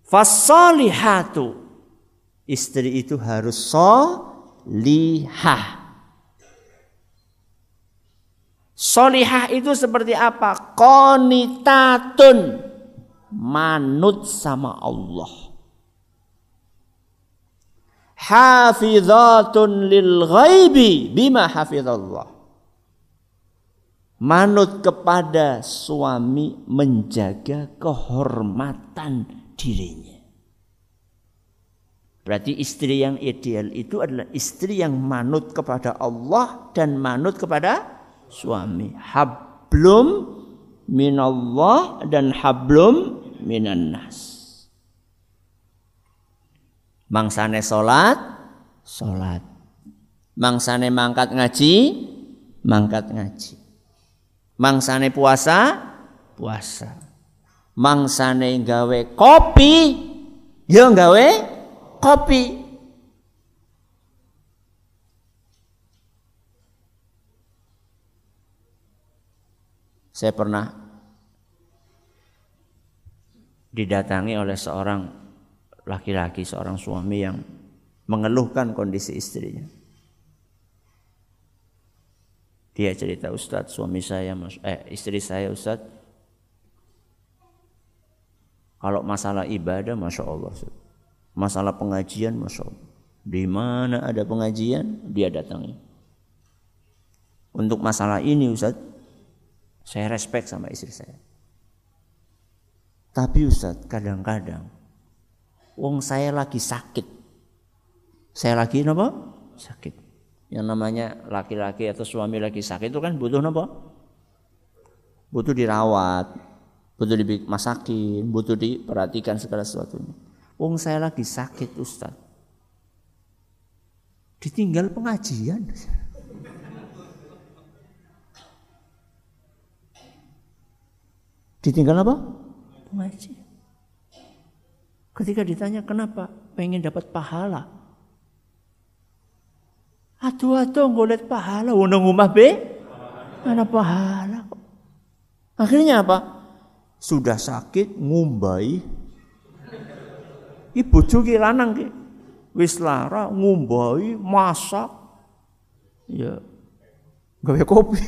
[0.06, 1.58] Fasolihatu.
[2.46, 5.82] Istri itu harus solihah.
[8.76, 10.78] Solihah itu seperti apa?
[10.78, 12.70] Konitatun.
[13.34, 15.32] Manut sama Allah.
[18.14, 22.43] Hafizatun lil ghaibi bima hafizallah.
[24.24, 29.28] Manut kepada suami menjaga kehormatan
[29.60, 30.24] dirinya.
[32.24, 37.84] Berarti istri yang ideal itu adalah istri yang manut kepada Allah dan manut kepada
[38.32, 38.96] suami.
[38.96, 40.40] Hablum
[40.88, 44.40] minallah dan hablum minan nas.
[47.12, 48.16] Mangsane salat,
[48.88, 49.44] salat.
[50.40, 51.76] Mangsane mangkat ngaji,
[52.64, 53.63] mangkat ngaji.
[54.64, 55.76] Mangsane puasa,
[56.40, 56.96] puasa.
[57.76, 59.76] Mangsane gawe kopi,
[60.72, 61.28] ya gawe
[62.00, 62.64] kopi.
[70.16, 70.72] Saya pernah
[73.68, 75.02] didatangi oleh seorang
[75.84, 77.36] laki-laki, seorang suami yang
[78.08, 79.83] mengeluhkan kondisi istrinya.
[82.74, 84.34] Dia cerita Ustadz suami saya,
[84.66, 85.86] eh istri saya Ustadz,
[88.82, 90.52] kalau masalah ibadah, masya Allah,
[91.38, 92.88] masalah pengajian, masya Allah,
[93.24, 95.78] di mana ada pengajian dia datangi.
[97.54, 98.82] Untuk masalah ini Ustadz,
[99.86, 101.16] saya respect sama istri saya.
[103.14, 104.66] Tapi Ustaz, kadang-kadang
[105.78, 107.06] wong saya lagi sakit.
[108.34, 109.14] Saya lagi apa?
[109.54, 110.03] Sakit.
[110.54, 113.66] Yang namanya laki-laki atau suami lagi sakit itu kan butuh apa?
[115.34, 116.30] Butuh dirawat,
[116.94, 120.14] butuh dimasakin, butuh diperhatikan segala sesuatunya.
[120.62, 122.14] Wong saya lagi sakit Ustaz.
[124.38, 125.74] Ditinggal pengajian.
[131.66, 132.16] Ditinggal apa?
[132.94, 133.34] Mengaji.
[135.18, 136.30] Ketika ditanya kenapa?
[136.54, 137.83] Pengen dapat pahala.
[140.24, 141.76] Aduh-aduh ngolet pahala.
[141.76, 142.56] Wonong rumah be?
[143.44, 144.48] Mana pahala
[145.60, 146.48] Akhirnya apa?
[146.96, 148.80] Sudah sakit ngumbai.
[150.74, 151.88] Ibu cuki lanang ki.
[152.56, 154.88] Wis lara ngumbai, masak.
[156.08, 156.40] Ya.
[157.44, 158.00] Gawe kopi.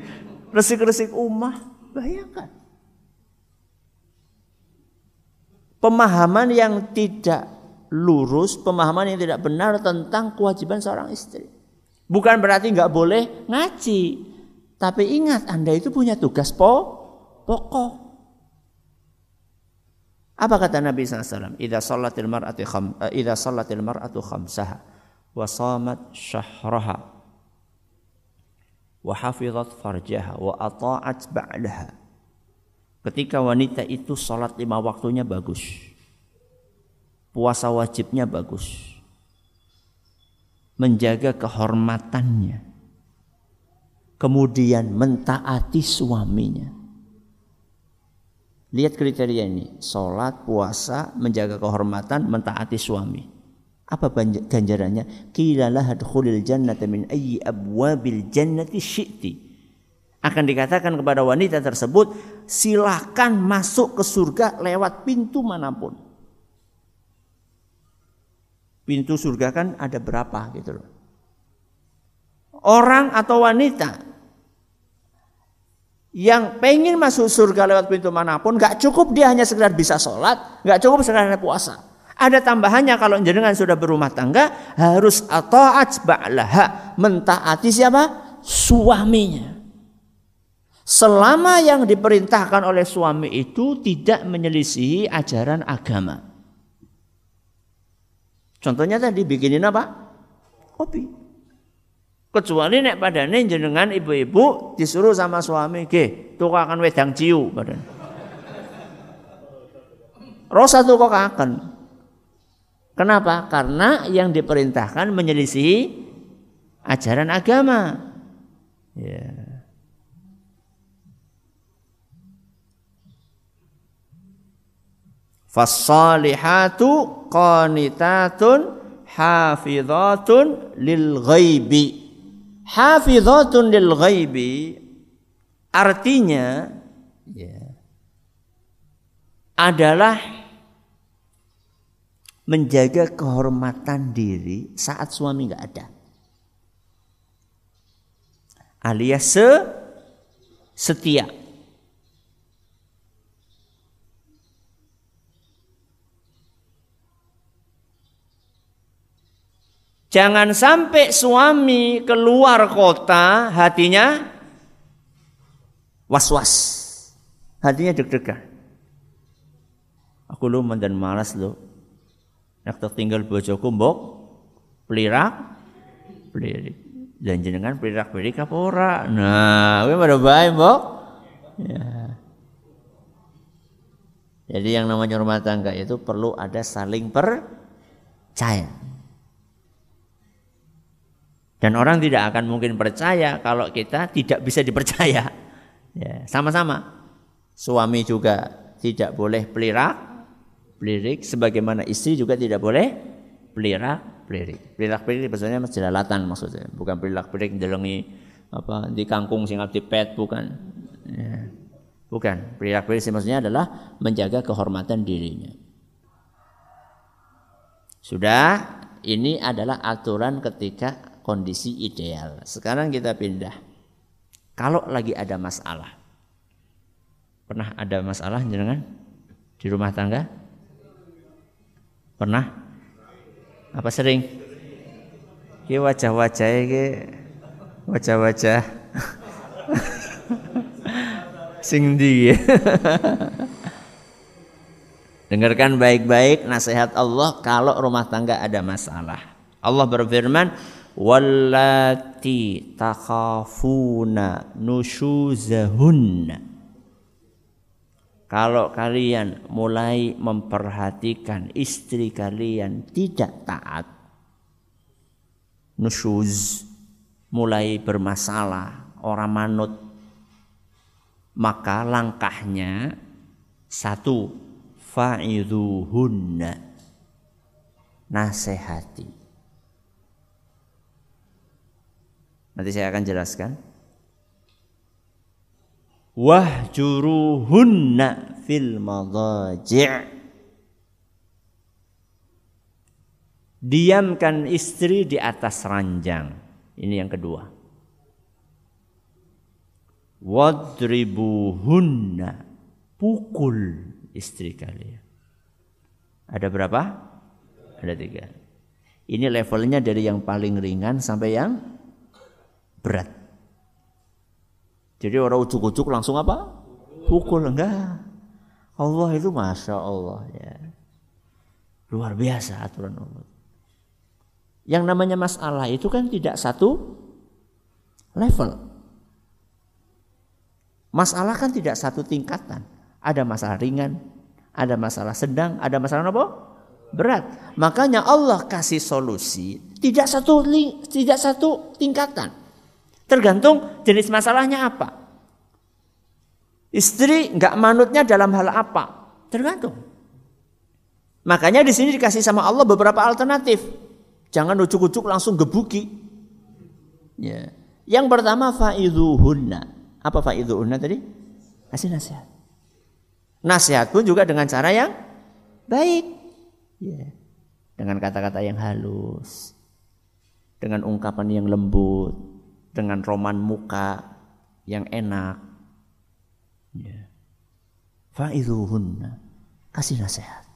[0.56, 1.60] Resik-resik umah.
[1.92, 2.60] Bayangkan.
[5.80, 7.48] pemahaman yang tidak
[7.90, 11.46] lurus, pemahaman yang tidak benar tentang kewajiban seorang istri.
[12.10, 14.02] Bukan berarti nggak boleh ngaji,
[14.78, 16.98] tapi ingat Anda itu punya tugas po
[17.46, 18.10] pokok.
[20.40, 21.60] Apa kata Nabi SAW?
[21.60, 24.80] Ida salatil mar'atu kham, uh, ida salatil mar'atu khamsaha
[25.36, 26.96] wa samat syahraha
[29.04, 32.00] wa hafizat farjaha wa ata'at ba'daha
[33.00, 35.64] Ketika wanita itu sholat lima waktunya bagus.
[37.30, 38.94] Puasa wajibnya bagus.
[40.80, 42.58] Menjaga kehormatannya.
[44.20, 46.68] Kemudian mentaati suaminya.
[48.70, 49.80] Lihat kriteria ini.
[49.82, 53.22] Sholat, puasa, menjaga kehormatan, mentaati suami.
[53.90, 54.10] Apa
[54.46, 55.34] ganjarannya?
[55.34, 59.50] Kilalah hadkhulil jannata min ayyi abwabil jannati syi'ti
[60.20, 62.12] akan dikatakan kepada wanita tersebut,
[62.44, 65.96] silakan masuk ke surga lewat pintu mana pun.
[68.90, 70.86] Pintu surga kan ada berapa gitu loh.
[72.66, 74.02] Orang atau wanita
[76.10, 80.58] yang pengen masuk surga lewat pintu mana pun, gak cukup dia hanya sekedar bisa sholat,
[80.66, 81.86] gak cukup sekedar puasa.
[82.18, 85.70] Ada tambahannya kalau jenengan sudah berumah tangga harus atau
[86.02, 88.02] ba'laha mentaati siapa?
[88.42, 89.54] Suaminya.
[90.82, 96.29] Selama yang diperintahkan oleh suami itu tidak menyelisihi ajaran agama.
[98.60, 99.88] Contohnya tadi bikinin apa?
[100.76, 101.02] Kopi.
[102.30, 107.80] Kecuali nek padane jenengan ibu-ibu disuruh sama suami, "Ge, tukakan wedang ciu." Badan.
[110.50, 111.50] Rosa tuh akan.
[112.98, 113.48] Kenapa?
[113.48, 115.78] Karena yang diperintahkan menyelisihi
[116.84, 118.12] ajaran agama.
[118.98, 119.39] Ya.
[125.50, 125.66] Yeah.
[125.66, 131.86] Fassalihatu qanitatun hafizatun lil ghaibi.
[132.70, 134.78] Hafizatun lil ghaibi
[135.74, 136.70] artinya
[137.34, 137.74] ya,
[139.58, 140.22] adalah
[142.46, 145.86] menjaga kehormatan diri saat suami nggak ada.
[148.86, 149.50] Alias se
[150.78, 151.39] setia
[160.10, 164.26] Jangan sampai suami keluar kota hatinya
[166.10, 166.52] was-was.
[167.62, 168.42] Hatinya deg-degan.
[170.26, 171.54] Aku lu dan malas lu.
[172.66, 173.96] Nak tertinggal bojoku mbok
[174.90, 175.32] pelirak
[176.34, 176.74] pelirik.
[177.20, 179.04] Dan jenengan perirak-perik apa ora?
[179.04, 180.80] Nah, kuwi pada bae, Mbok.
[181.60, 182.16] Ya.
[184.56, 188.72] Jadi yang namanya rumah tangga itu perlu ada saling percaya.
[191.60, 195.28] Dan orang tidak akan mungkin percaya kalau kita tidak bisa dipercaya.
[195.92, 197.04] Ya, sama-sama.
[197.52, 198.48] Suami juga
[198.80, 199.94] tidak boleh pelirak,
[200.80, 202.96] pelirik, sebagaimana istri juga tidak boleh
[203.52, 204.80] pelirak, pelirik.
[204.80, 208.08] Pelirak pelirik maksudnya jelalatan maksudnya, bukan pelirak pelirik delengi
[208.50, 210.44] apa di kangkung sing di pet bukan.
[211.04, 211.52] Ya.
[212.08, 215.52] Bukan, pelirak pelirik maksudnya adalah menjaga kehormatan dirinya.
[218.00, 222.42] Sudah, ini adalah aturan ketika kondisi ideal.
[222.44, 223.52] Sekarang kita pindah.
[224.56, 225.96] Kalau lagi ada masalah.
[227.48, 228.84] Pernah ada masalah jenengan
[229.58, 230.28] di rumah tangga?
[232.20, 232.44] Pernah?
[233.72, 234.22] Apa sering?
[235.66, 236.84] Ki wajah-wajah ki
[237.86, 238.60] wajah-wajah
[241.68, 242.30] sing di
[245.30, 249.30] Dengarkan baik-baik nasihat Allah kalau rumah tangga ada masalah.
[249.62, 250.50] Allah berfirman,
[251.00, 256.36] wallati takhafuna nusyuzahunna
[258.28, 263.88] kalau kalian mulai memperhatikan istri kalian tidak taat
[265.80, 266.68] nusyuz
[267.32, 269.72] mulai bermasalah orang manut
[271.32, 272.92] maka langkahnya
[273.72, 274.36] satu
[274.76, 276.60] fa'idhuhunna
[278.12, 279.19] nasihati
[282.54, 283.54] Nanti saya akan jelaskan.
[286.18, 288.08] Wahjuruhunna
[288.44, 290.20] fil madaji'
[293.60, 296.32] Diamkan istri di atas ranjang.
[296.80, 297.44] Ini yang kedua.
[300.24, 302.48] Wadribuhunna.
[302.96, 303.84] Pukul
[304.16, 305.04] istri kalian.
[306.28, 306.80] Ada berapa?
[307.84, 308.28] Ada tiga.
[309.08, 311.79] Ini levelnya dari yang paling ringan sampai yang
[312.80, 313.08] berat.
[315.00, 316.60] Jadi orang ujuk-ujuk langsung apa?
[317.08, 318.04] Pukul enggak.
[318.76, 320.56] Allah itu masya Allah ya.
[321.92, 323.24] Luar biasa aturan Allah.
[324.68, 326.96] Yang namanya masalah itu kan tidak satu
[328.14, 328.50] level.
[330.92, 332.62] Masalah kan tidak satu tingkatan.
[333.00, 333.96] Ada masalah ringan,
[334.52, 336.26] ada masalah sedang, ada masalah apa?
[336.92, 337.56] Berat.
[337.56, 340.44] Makanya Allah kasih solusi tidak satu
[340.92, 342.28] tidak satu tingkatan.
[343.10, 344.94] Tergantung jenis masalahnya apa.
[346.70, 349.10] Istri nggak manutnya dalam hal apa?
[349.34, 349.74] Tergantung.
[351.26, 353.58] Makanya di sini dikasih sama Allah beberapa alternatif.
[354.30, 355.90] Jangan ujuk-ujuk langsung gebuki.
[357.18, 357.50] Ya.
[357.90, 359.60] Yang pertama fa'idhuhunna.
[360.06, 361.02] Apa fa'idhuhunna tadi?
[361.74, 362.30] Kasih nasihat.
[363.42, 364.94] Nasihat pun juga dengan cara yang
[365.66, 366.06] baik.
[366.78, 367.10] Ya.
[367.74, 369.58] Dengan kata-kata yang halus.
[370.62, 372.29] Dengan ungkapan yang lembut
[372.70, 374.04] dengan roman muka
[374.66, 375.38] yang enak.
[376.74, 377.10] Ya.
[378.14, 379.18] Fa'idhuhunna.
[379.70, 380.46] Kasih nasihat.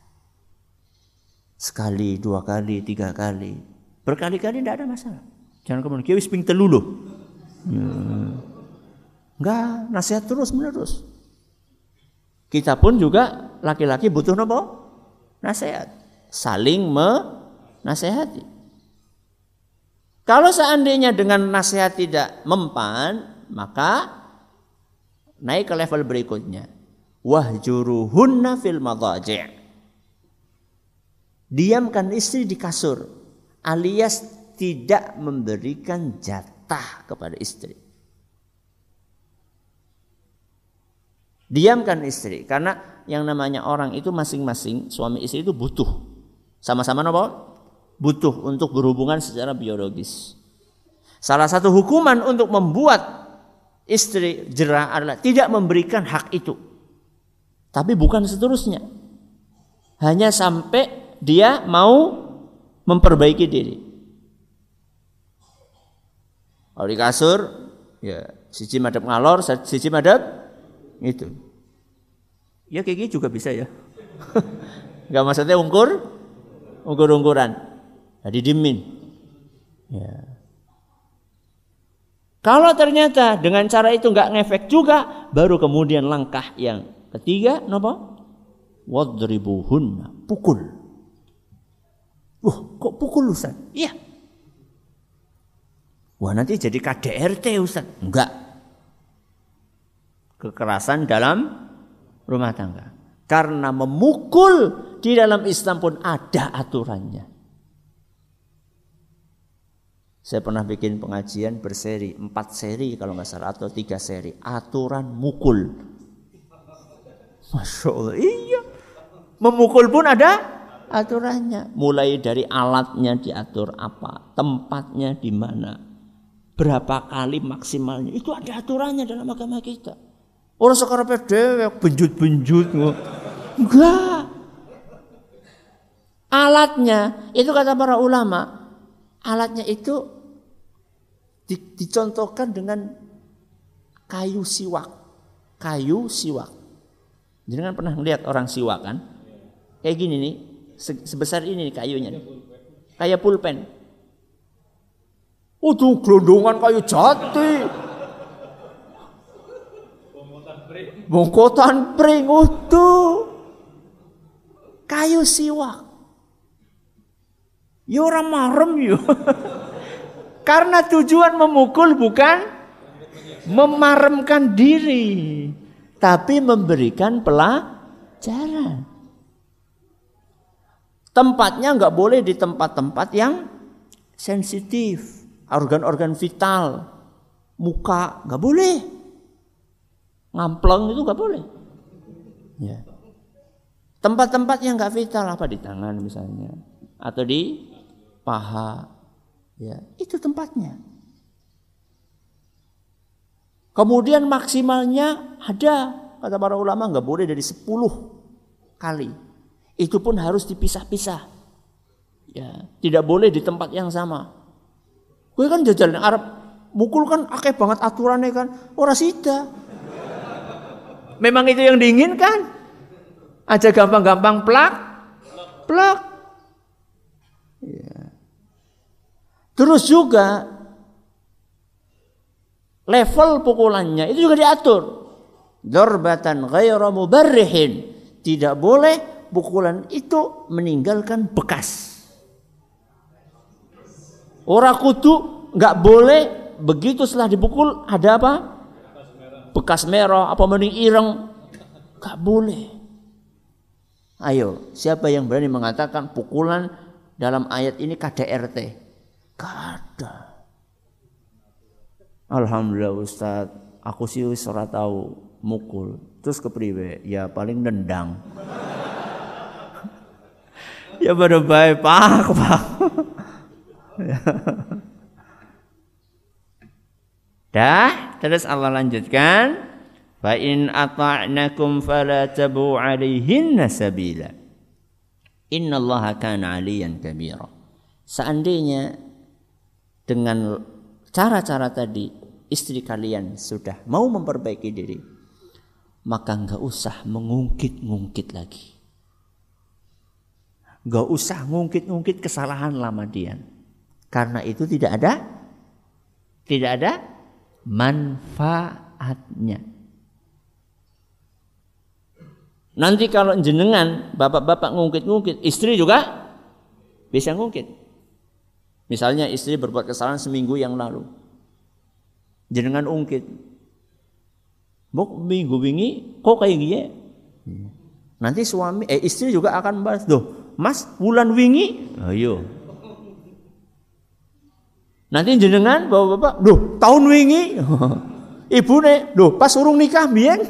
[1.58, 3.58] Sekali, dua kali, tiga kali.
[4.04, 5.22] Berkali-kali tidak ada masalah.
[5.64, 7.08] Jangan kemudian kiwis ping telulu.
[7.66, 7.88] Ya.
[9.40, 11.02] Enggak, nasihat terus menerus.
[12.52, 14.86] Kita pun juga laki-laki butuh nopo?
[15.42, 15.90] Nasihat.
[16.30, 18.53] Saling menasehati.
[20.24, 24.24] Kalau seandainya dengan nasihat tidak mempan, maka
[25.44, 26.64] naik ke level berikutnya.
[27.20, 29.52] Wahjuruhunna fil madhaji'.
[31.52, 33.04] Diamkan istri di kasur
[33.64, 34.24] alias
[34.56, 37.76] tidak memberikan jatah kepada istri.
[41.52, 45.86] Diamkan istri karena yang namanya orang itu masing-masing suami istri itu butuh
[46.64, 47.43] sama-sama nopo
[47.98, 50.34] butuh untuk berhubungan secara biologis.
[51.24, 53.24] Salah satu hukuman untuk membuat
[53.88, 56.56] istri jerah adalah tidak memberikan hak itu.
[57.72, 58.84] Tapi bukan seterusnya.
[60.04, 62.24] Hanya sampai dia mau
[62.84, 63.76] memperbaiki diri.
[66.74, 67.38] Kalau di kasur,
[68.04, 68.20] ya
[68.50, 70.20] siji madep ngalor, siji madep
[71.00, 71.30] itu.
[72.68, 73.70] Ya kayak gitu juga bisa ya.
[75.12, 76.02] Gak maksudnya ungkur,
[76.84, 77.73] ungkur-ungkuran.
[78.24, 78.78] Jadi dimin.
[79.92, 80.34] Ya.
[82.40, 88.16] Kalau ternyata dengan cara itu nggak ngefek juga, baru kemudian langkah yang ketiga, nopo?
[88.84, 90.60] Wadribuhunna, pukul.
[92.44, 93.56] Wah, kok pukul Ustaz?
[93.72, 93.96] Iya.
[96.20, 97.84] Wah nanti jadi KDRT Ustaz.
[98.04, 98.28] Enggak.
[100.36, 101.48] Kekerasan dalam
[102.28, 102.92] rumah tangga.
[103.24, 104.56] Karena memukul
[105.00, 107.33] di dalam Islam pun ada aturannya.
[110.24, 114.32] Saya pernah bikin pengajian berseri, empat seri kalau nggak salah atau tiga seri.
[114.40, 115.68] Aturan mukul.
[117.52, 118.60] Masya Allah, iya.
[119.36, 120.40] Memukul pun ada
[120.88, 121.76] aturannya.
[121.76, 125.76] Mulai dari alatnya diatur apa, tempatnya di mana,
[126.56, 128.16] berapa kali maksimalnya.
[128.16, 129.92] Itu ada aturannya dalam agama kita.
[130.56, 132.72] Orang sekarang pede benjut-benjut.
[133.60, 134.32] Enggak.
[136.32, 138.63] Alatnya, itu kata para ulama,
[139.24, 140.04] alatnya itu
[141.48, 142.92] di, dicontohkan dengan
[144.04, 144.88] kayu siwak.
[145.56, 146.52] Kayu siwak.
[147.48, 148.96] Jadi kan pernah melihat orang siwak kan?
[149.84, 150.34] Kayak gini nih,
[150.80, 152.10] sebesar ini nih kayunya.
[152.96, 153.68] Kayak pulpen.
[155.64, 157.52] Udah gelondongan kayu jati.
[161.08, 163.28] Bongkotan pring utuh.
[164.88, 165.93] Kayu siwak.
[167.84, 168.98] Ya orang marem yo.
[170.48, 172.54] Karena tujuan memukul bukan
[173.48, 175.48] memaremkan diri,
[176.00, 178.84] tapi memberikan pelajaran.
[181.14, 183.46] Tempatnya nggak boleh di tempat-tempat yang
[184.18, 186.88] sensitif, organ-organ vital,
[187.60, 188.76] muka nggak boleh,
[190.34, 191.42] ngampleng itu nggak boleh.
[192.58, 192.84] Ya.
[194.02, 196.52] Tempat-tempat yang nggak vital apa di tangan misalnya,
[197.00, 197.72] atau di
[198.26, 198.90] paha.
[199.54, 200.74] Ya, itu tempatnya.
[203.74, 207.66] Kemudian maksimalnya ada kata para ulama nggak boleh dari 10
[208.80, 209.10] kali.
[209.78, 211.20] Itu pun harus dipisah-pisah.
[212.34, 214.32] Ya, tidak boleh di tempat yang sama.
[215.34, 216.22] Gue kan jajalan Arab,
[216.74, 218.46] mukul kan akeh banget aturannya kan.
[218.74, 219.50] Orang sida.
[221.22, 222.50] Memang itu yang diinginkan.
[223.44, 224.72] Aja gampang-gampang plak,
[225.68, 225.98] plak.
[227.60, 228.00] Ya.
[229.54, 230.50] Terus juga
[232.90, 234.82] level pukulannya itu juga diatur.
[235.64, 237.94] Dorbatan ghairu mubarrihin.
[238.20, 241.94] Tidak boleh pukulan itu meninggalkan bekas.
[244.44, 246.20] Orang kudu nggak boleh
[246.60, 248.32] begitu setelah dipukul ada apa?
[249.56, 251.30] Bekas merah apa mending ireng.
[252.02, 252.64] Nggak boleh.
[254.20, 256.68] Ayo, siapa yang berani mengatakan pukulan
[257.16, 258.83] dalam ayat ini KDRT?
[259.34, 260.14] Gak ada.
[262.30, 263.50] Alhamdulillah Ustaz,
[263.82, 265.14] aku sih wis tahu
[265.44, 266.00] mukul.
[266.24, 267.04] Terus kepriwe?
[267.04, 268.16] Ya paling nendang.
[271.04, 272.62] ya pada baik pak, pak.
[277.54, 279.76] Dah, terus Allah lanjutkan.
[280.24, 284.32] Fa in ata'nakum fala tabu alaihin sabila.
[285.52, 287.46] Innallaha kana aliyan kabira.
[288.08, 289.03] Seandainya
[290.04, 290.60] dengan
[291.08, 292.12] cara-cara tadi
[292.52, 295.00] istri kalian sudah mau memperbaiki diri,
[296.04, 298.76] maka nggak usah mengungkit-ngungkit lagi.
[300.84, 303.40] Nggak usah ngungkit-ngungkit kesalahan lama dia.
[304.12, 305.12] Karena itu tidak ada
[306.44, 306.92] tidak ada
[307.64, 309.64] manfaatnya.
[312.74, 316.26] Nanti kalau jenengan bapak-bapak ngungkit-ngungkit, istri juga
[317.08, 317.83] bisa ngungkit.
[318.88, 321.08] Misalnya istri berbuat kesalahan seminggu yang lalu.
[322.52, 323.24] Jenengan ungkit.
[324.94, 326.80] Bok minggu wingi kok kayak gini?
[328.22, 332.46] Nanti suami eh istri juga akan bahas, "Duh, Mas, bulan wingi?" Ayo.
[335.10, 337.58] Nanti jenengan bapak-bapak, "Duh, tahun wingi?"
[338.54, 340.46] Ibu nih, "Duh, pas urung nikah biyen."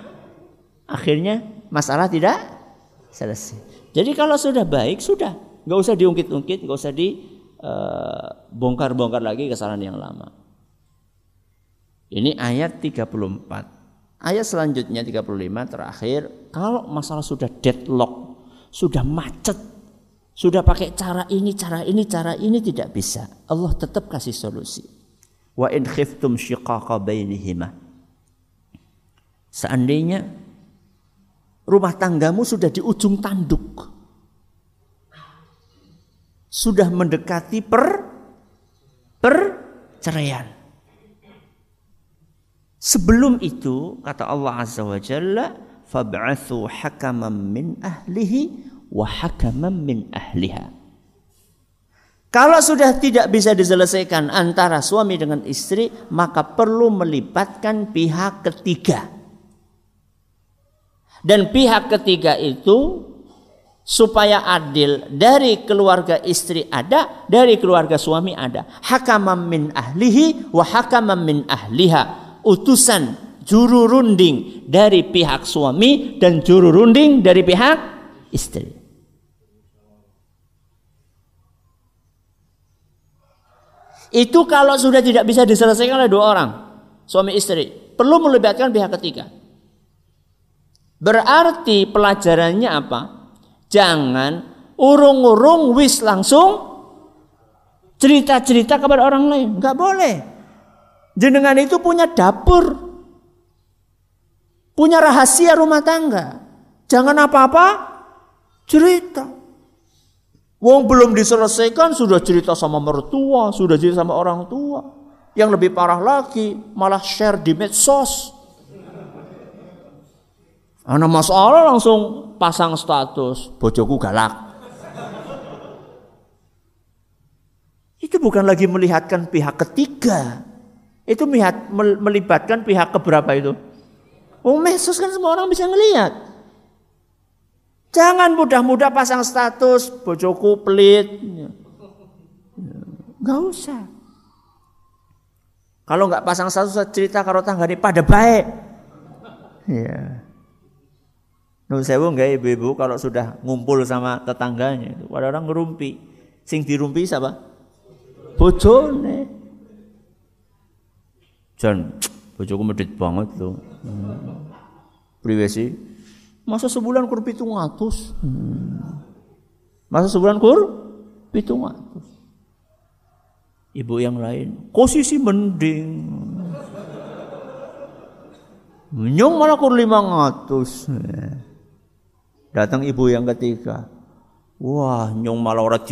[0.96, 2.40] Akhirnya masalah tidak
[3.12, 3.60] selesai.
[3.92, 9.96] Jadi kalau sudah baik sudah nggak usah diungkit-ungkit, nggak usah dibongkar-bongkar eh, lagi kesalahan yang
[9.96, 10.28] lama.
[12.12, 13.64] Ini ayat 34.
[14.24, 18.40] Ayat selanjutnya 35 terakhir, kalau masalah sudah deadlock,
[18.72, 19.56] sudah macet,
[20.32, 23.28] sudah pakai cara ini, cara ini, cara ini tidak bisa.
[23.50, 24.80] Allah tetap kasih solusi.
[25.54, 27.70] Wa in khiftum shiqaqa bainihima.
[29.54, 30.26] Seandainya
[31.68, 33.93] rumah tanggamu sudah di ujung tanduk
[36.54, 38.06] sudah mendekati per
[39.18, 40.46] perceraian.
[42.78, 45.50] Sebelum itu kata Allah Azza wa Jalla
[45.90, 50.70] fab'athu hakaman min ahlihi wa hakaman min ahliha.
[52.30, 59.06] Kalau sudah tidak bisa diselesaikan antara suami dengan istri, maka perlu melibatkan pihak ketiga.
[61.24, 63.06] Dan pihak ketiga itu
[63.84, 68.64] supaya adil dari keluarga istri ada, dari keluarga suami ada.
[68.80, 72.24] Hakamam min ahlihi wa hakamam min ahliha.
[72.40, 73.12] Utusan
[73.44, 77.76] juru runding dari pihak suami dan juru runding dari pihak
[78.32, 78.72] istri.
[84.14, 86.50] Itu kalau sudah tidak bisa diselesaikan oleh dua orang,
[87.02, 89.26] suami istri, perlu melibatkan pihak ketiga.
[91.02, 93.23] Berarti pelajarannya apa?
[93.74, 94.32] Jangan
[94.78, 96.78] urung-urung wis langsung
[97.98, 99.48] cerita-cerita kepada orang lain.
[99.58, 100.14] Enggak boleh.
[101.18, 102.94] Jenengan itu punya dapur.
[104.78, 106.38] Punya rahasia rumah tangga.
[106.86, 107.66] Jangan apa-apa
[108.66, 109.26] cerita.
[110.58, 114.80] Wong belum diselesaikan sudah cerita sama mertua, sudah cerita sama orang tua.
[115.34, 118.33] Yang lebih parah lagi malah share di medsos.
[120.84, 124.36] Anak masalah langsung pasang status bojoku galak.
[127.96, 130.44] Itu bukan lagi melihatkan pihak ketiga.
[131.08, 133.56] Itu melihat melibatkan pihak keberapa itu?
[134.44, 136.12] Oh medsos kan semua orang bisa ngelihat.
[137.88, 141.08] Jangan mudah-mudah pasang status bojoku pelit.
[143.24, 143.88] Gak usah.
[145.88, 148.44] Kalau nggak pasang status cerita tangga ini pada baik.
[149.64, 150.13] Ya.
[151.74, 155.98] Nuh sewu nggak ibu-ibu kalau sudah ngumpul sama tetangganya itu pada orang ngerumpi.
[156.46, 157.34] Sing dirumpi siapa?
[158.38, 159.26] Bojone.
[161.58, 161.98] Jan,
[162.38, 163.58] bojoku medit banget tuh.
[163.82, 164.46] Hmm.
[166.46, 168.14] Masa sebulan kur pitung atus.
[168.22, 169.02] Hmm.
[169.90, 170.58] Masa sebulan kur
[171.34, 172.06] pitung atus.
[173.74, 175.90] Ibu yang lain, posisi mending.
[178.94, 180.86] Nyong malah kur lima ngatus.
[182.54, 183.90] Datang ibu yang ketiga.
[184.62, 185.82] Wah, nyong malah ora.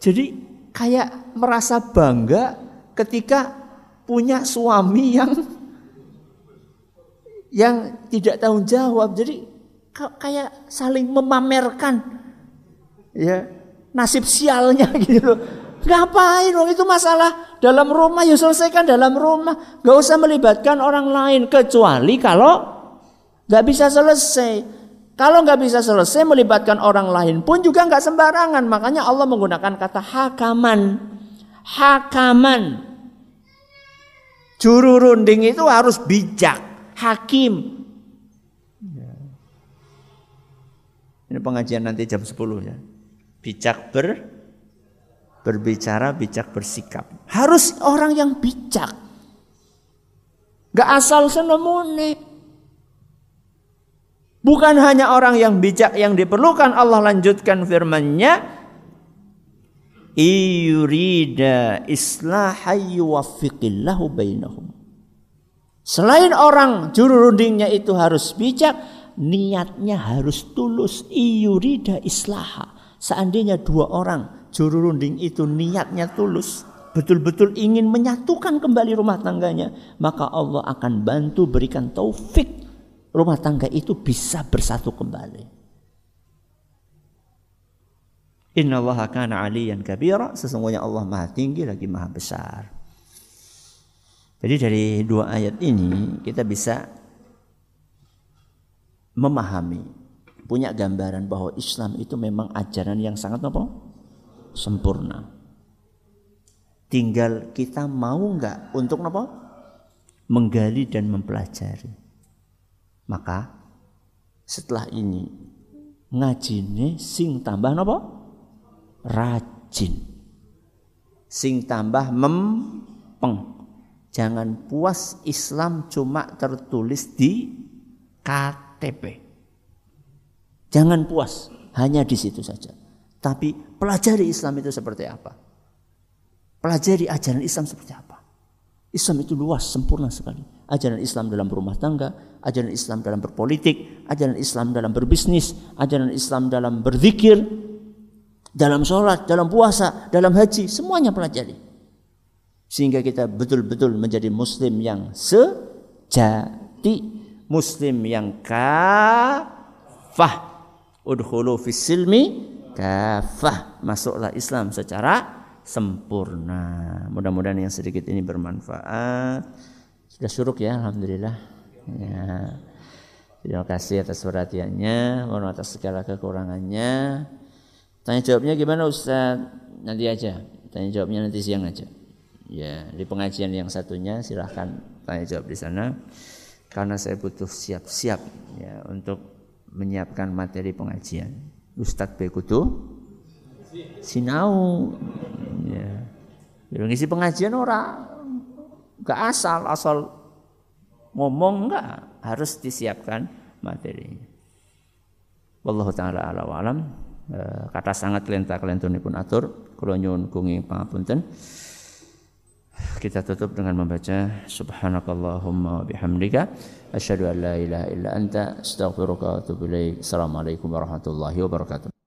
[0.00, 0.24] Jadi
[0.72, 2.56] kayak merasa bangga
[2.96, 3.52] ketika
[4.08, 5.36] punya suami yang
[7.52, 9.12] yang tidak tanggung jawab.
[9.12, 9.44] Jadi
[9.92, 12.00] kayak saling memamerkan
[13.12, 13.44] ya
[13.92, 15.38] nasib sialnya gitu loh.
[15.84, 19.84] Ngapain dong itu masalah dalam rumah ya selesaikan dalam rumah.
[19.84, 22.79] Gak usah melibatkan orang lain kecuali kalau
[23.50, 24.78] gak bisa selesai.
[25.20, 28.64] Kalau nggak bisa selesai melibatkan orang lain pun juga nggak sembarangan.
[28.64, 30.96] Makanya Allah menggunakan kata hakaman.
[31.60, 32.88] Hakaman.
[34.56, 36.56] Juru runding itu harus bijak
[36.96, 37.84] hakim.
[41.28, 42.34] Ini pengajian nanti jam 10
[42.64, 42.76] ya.
[43.44, 44.24] Bijak ber
[45.44, 47.28] berbicara, bijak bersikap.
[47.28, 48.96] Harus orang yang bijak.
[50.72, 52.29] Gak asal senemune.
[54.40, 58.40] Bukan hanya orang yang bijak yang diperlukan Allah lanjutkan firman-Nya
[60.16, 61.84] iyurida
[64.16, 64.72] bainahum
[65.84, 68.78] Selain orang juru rundingnya itu harus bijak,
[69.20, 71.04] niatnya harus tulus.
[71.12, 72.96] Iyurida islaha.
[73.00, 76.64] Seandainya dua orang juru runding itu niatnya tulus,
[76.96, 82.69] betul-betul ingin menyatukan kembali rumah tangganya, maka Allah akan bantu berikan taufik
[83.10, 85.60] rumah tangga itu bisa bersatu kembali.
[88.58, 90.34] Inna Allah kana aliyan kabira.
[90.34, 92.62] Sesungguhnya Allah maha tinggi lagi maha besar.
[94.40, 96.88] Jadi dari dua ayat ini kita bisa
[99.14, 99.84] memahami,
[100.48, 103.68] punya gambaran bahwa Islam itu memang ajaran yang sangat apa?
[104.56, 105.28] Sempurna.
[106.90, 109.28] Tinggal kita mau nggak untuk apa?
[110.26, 111.99] Menggali dan mempelajari.
[113.10, 113.50] Maka
[114.46, 115.26] setelah ini
[116.14, 117.96] ngajine sing tambah apa?
[119.02, 120.06] Rajin.
[121.26, 123.50] Sing tambah mempeng
[124.10, 127.46] Jangan puas Islam cuma tertulis di
[128.26, 129.22] KTP.
[130.70, 131.46] Jangan puas
[131.78, 132.74] hanya di situ saja.
[133.22, 135.30] Tapi pelajari Islam itu seperti apa?
[136.58, 138.18] Pelajari ajaran Islam seperti apa?
[138.90, 140.42] Islam itu luas, sempurna sekali.
[140.70, 142.14] Ajaran Islam dalam rumah tangga,
[142.46, 147.42] ajaran Islam dalam berpolitik, ajaran Islam dalam berbisnis, ajaran Islam dalam berzikir,
[148.54, 151.54] dalam sholat, dalam puasa, dalam haji, semuanya pelajari.
[152.70, 157.02] Sehingga kita betul-betul menjadi muslim yang sejati
[157.50, 160.34] muslim yang kafah.
[161.02, 162.46] Udkhulu fis silmi
[162.78, 163.82] kafah.
[163.82, 167.10] Masuklah Islam secara sempurna.
[167.10, 169.42] Mudah-mudahan yang sedikit ini bermanfaat
[170.20, 171.32] sudah syuruk ya alhamdulillah.
[171.96, 172.52] Ya.
[173.40, 177.24] Terima kasih atas perhatiannya mohon atas segala kekurangannya.
[178.04, 179.40] Tanya jawabnya gimana Ustaz?
[179.80, 180.44] Nanti aja.
[180.68, 181.88] Tanya jawabnya nanti siang aja.
[182.52, 185.96] Ya di pengajian yang satunya silahkan tanya jawab di sana.
[186.68, 188.20] Karena saya butuh siap-siap
[188.60, 189.24] ya untuk
[189.72, 191.32] menyiapkan materi pengajian.
[191.80, 192.60] Ustadz Bekutu?
[194.04, 194.92] Sinau.
[195.64, 195.88] Ya.
[196.76, 198.19] Ngisi pengajian orang
[199.10, 199.96] gak asal asal
[201.18, 203.26] ngomong enggak harus disiapkan
[203.58, 204.14] materi.
[205.66, 206.78] Wallahu taala ala alam.
[207.30, 211.26] Eh, kata sangat kelenta pun atur kula nyuwun kungi pangapunten.
[212.80, 216.48] Kita tutup dengan membaca subhanakallahumma bihamdika
[216.96, 220.00] asyhadu an la ilaha illa anta astaghfiruka wa atubu ilaik.
[220.00, 221.99] Assalamualaikum warahmatullahi wabarakatuh.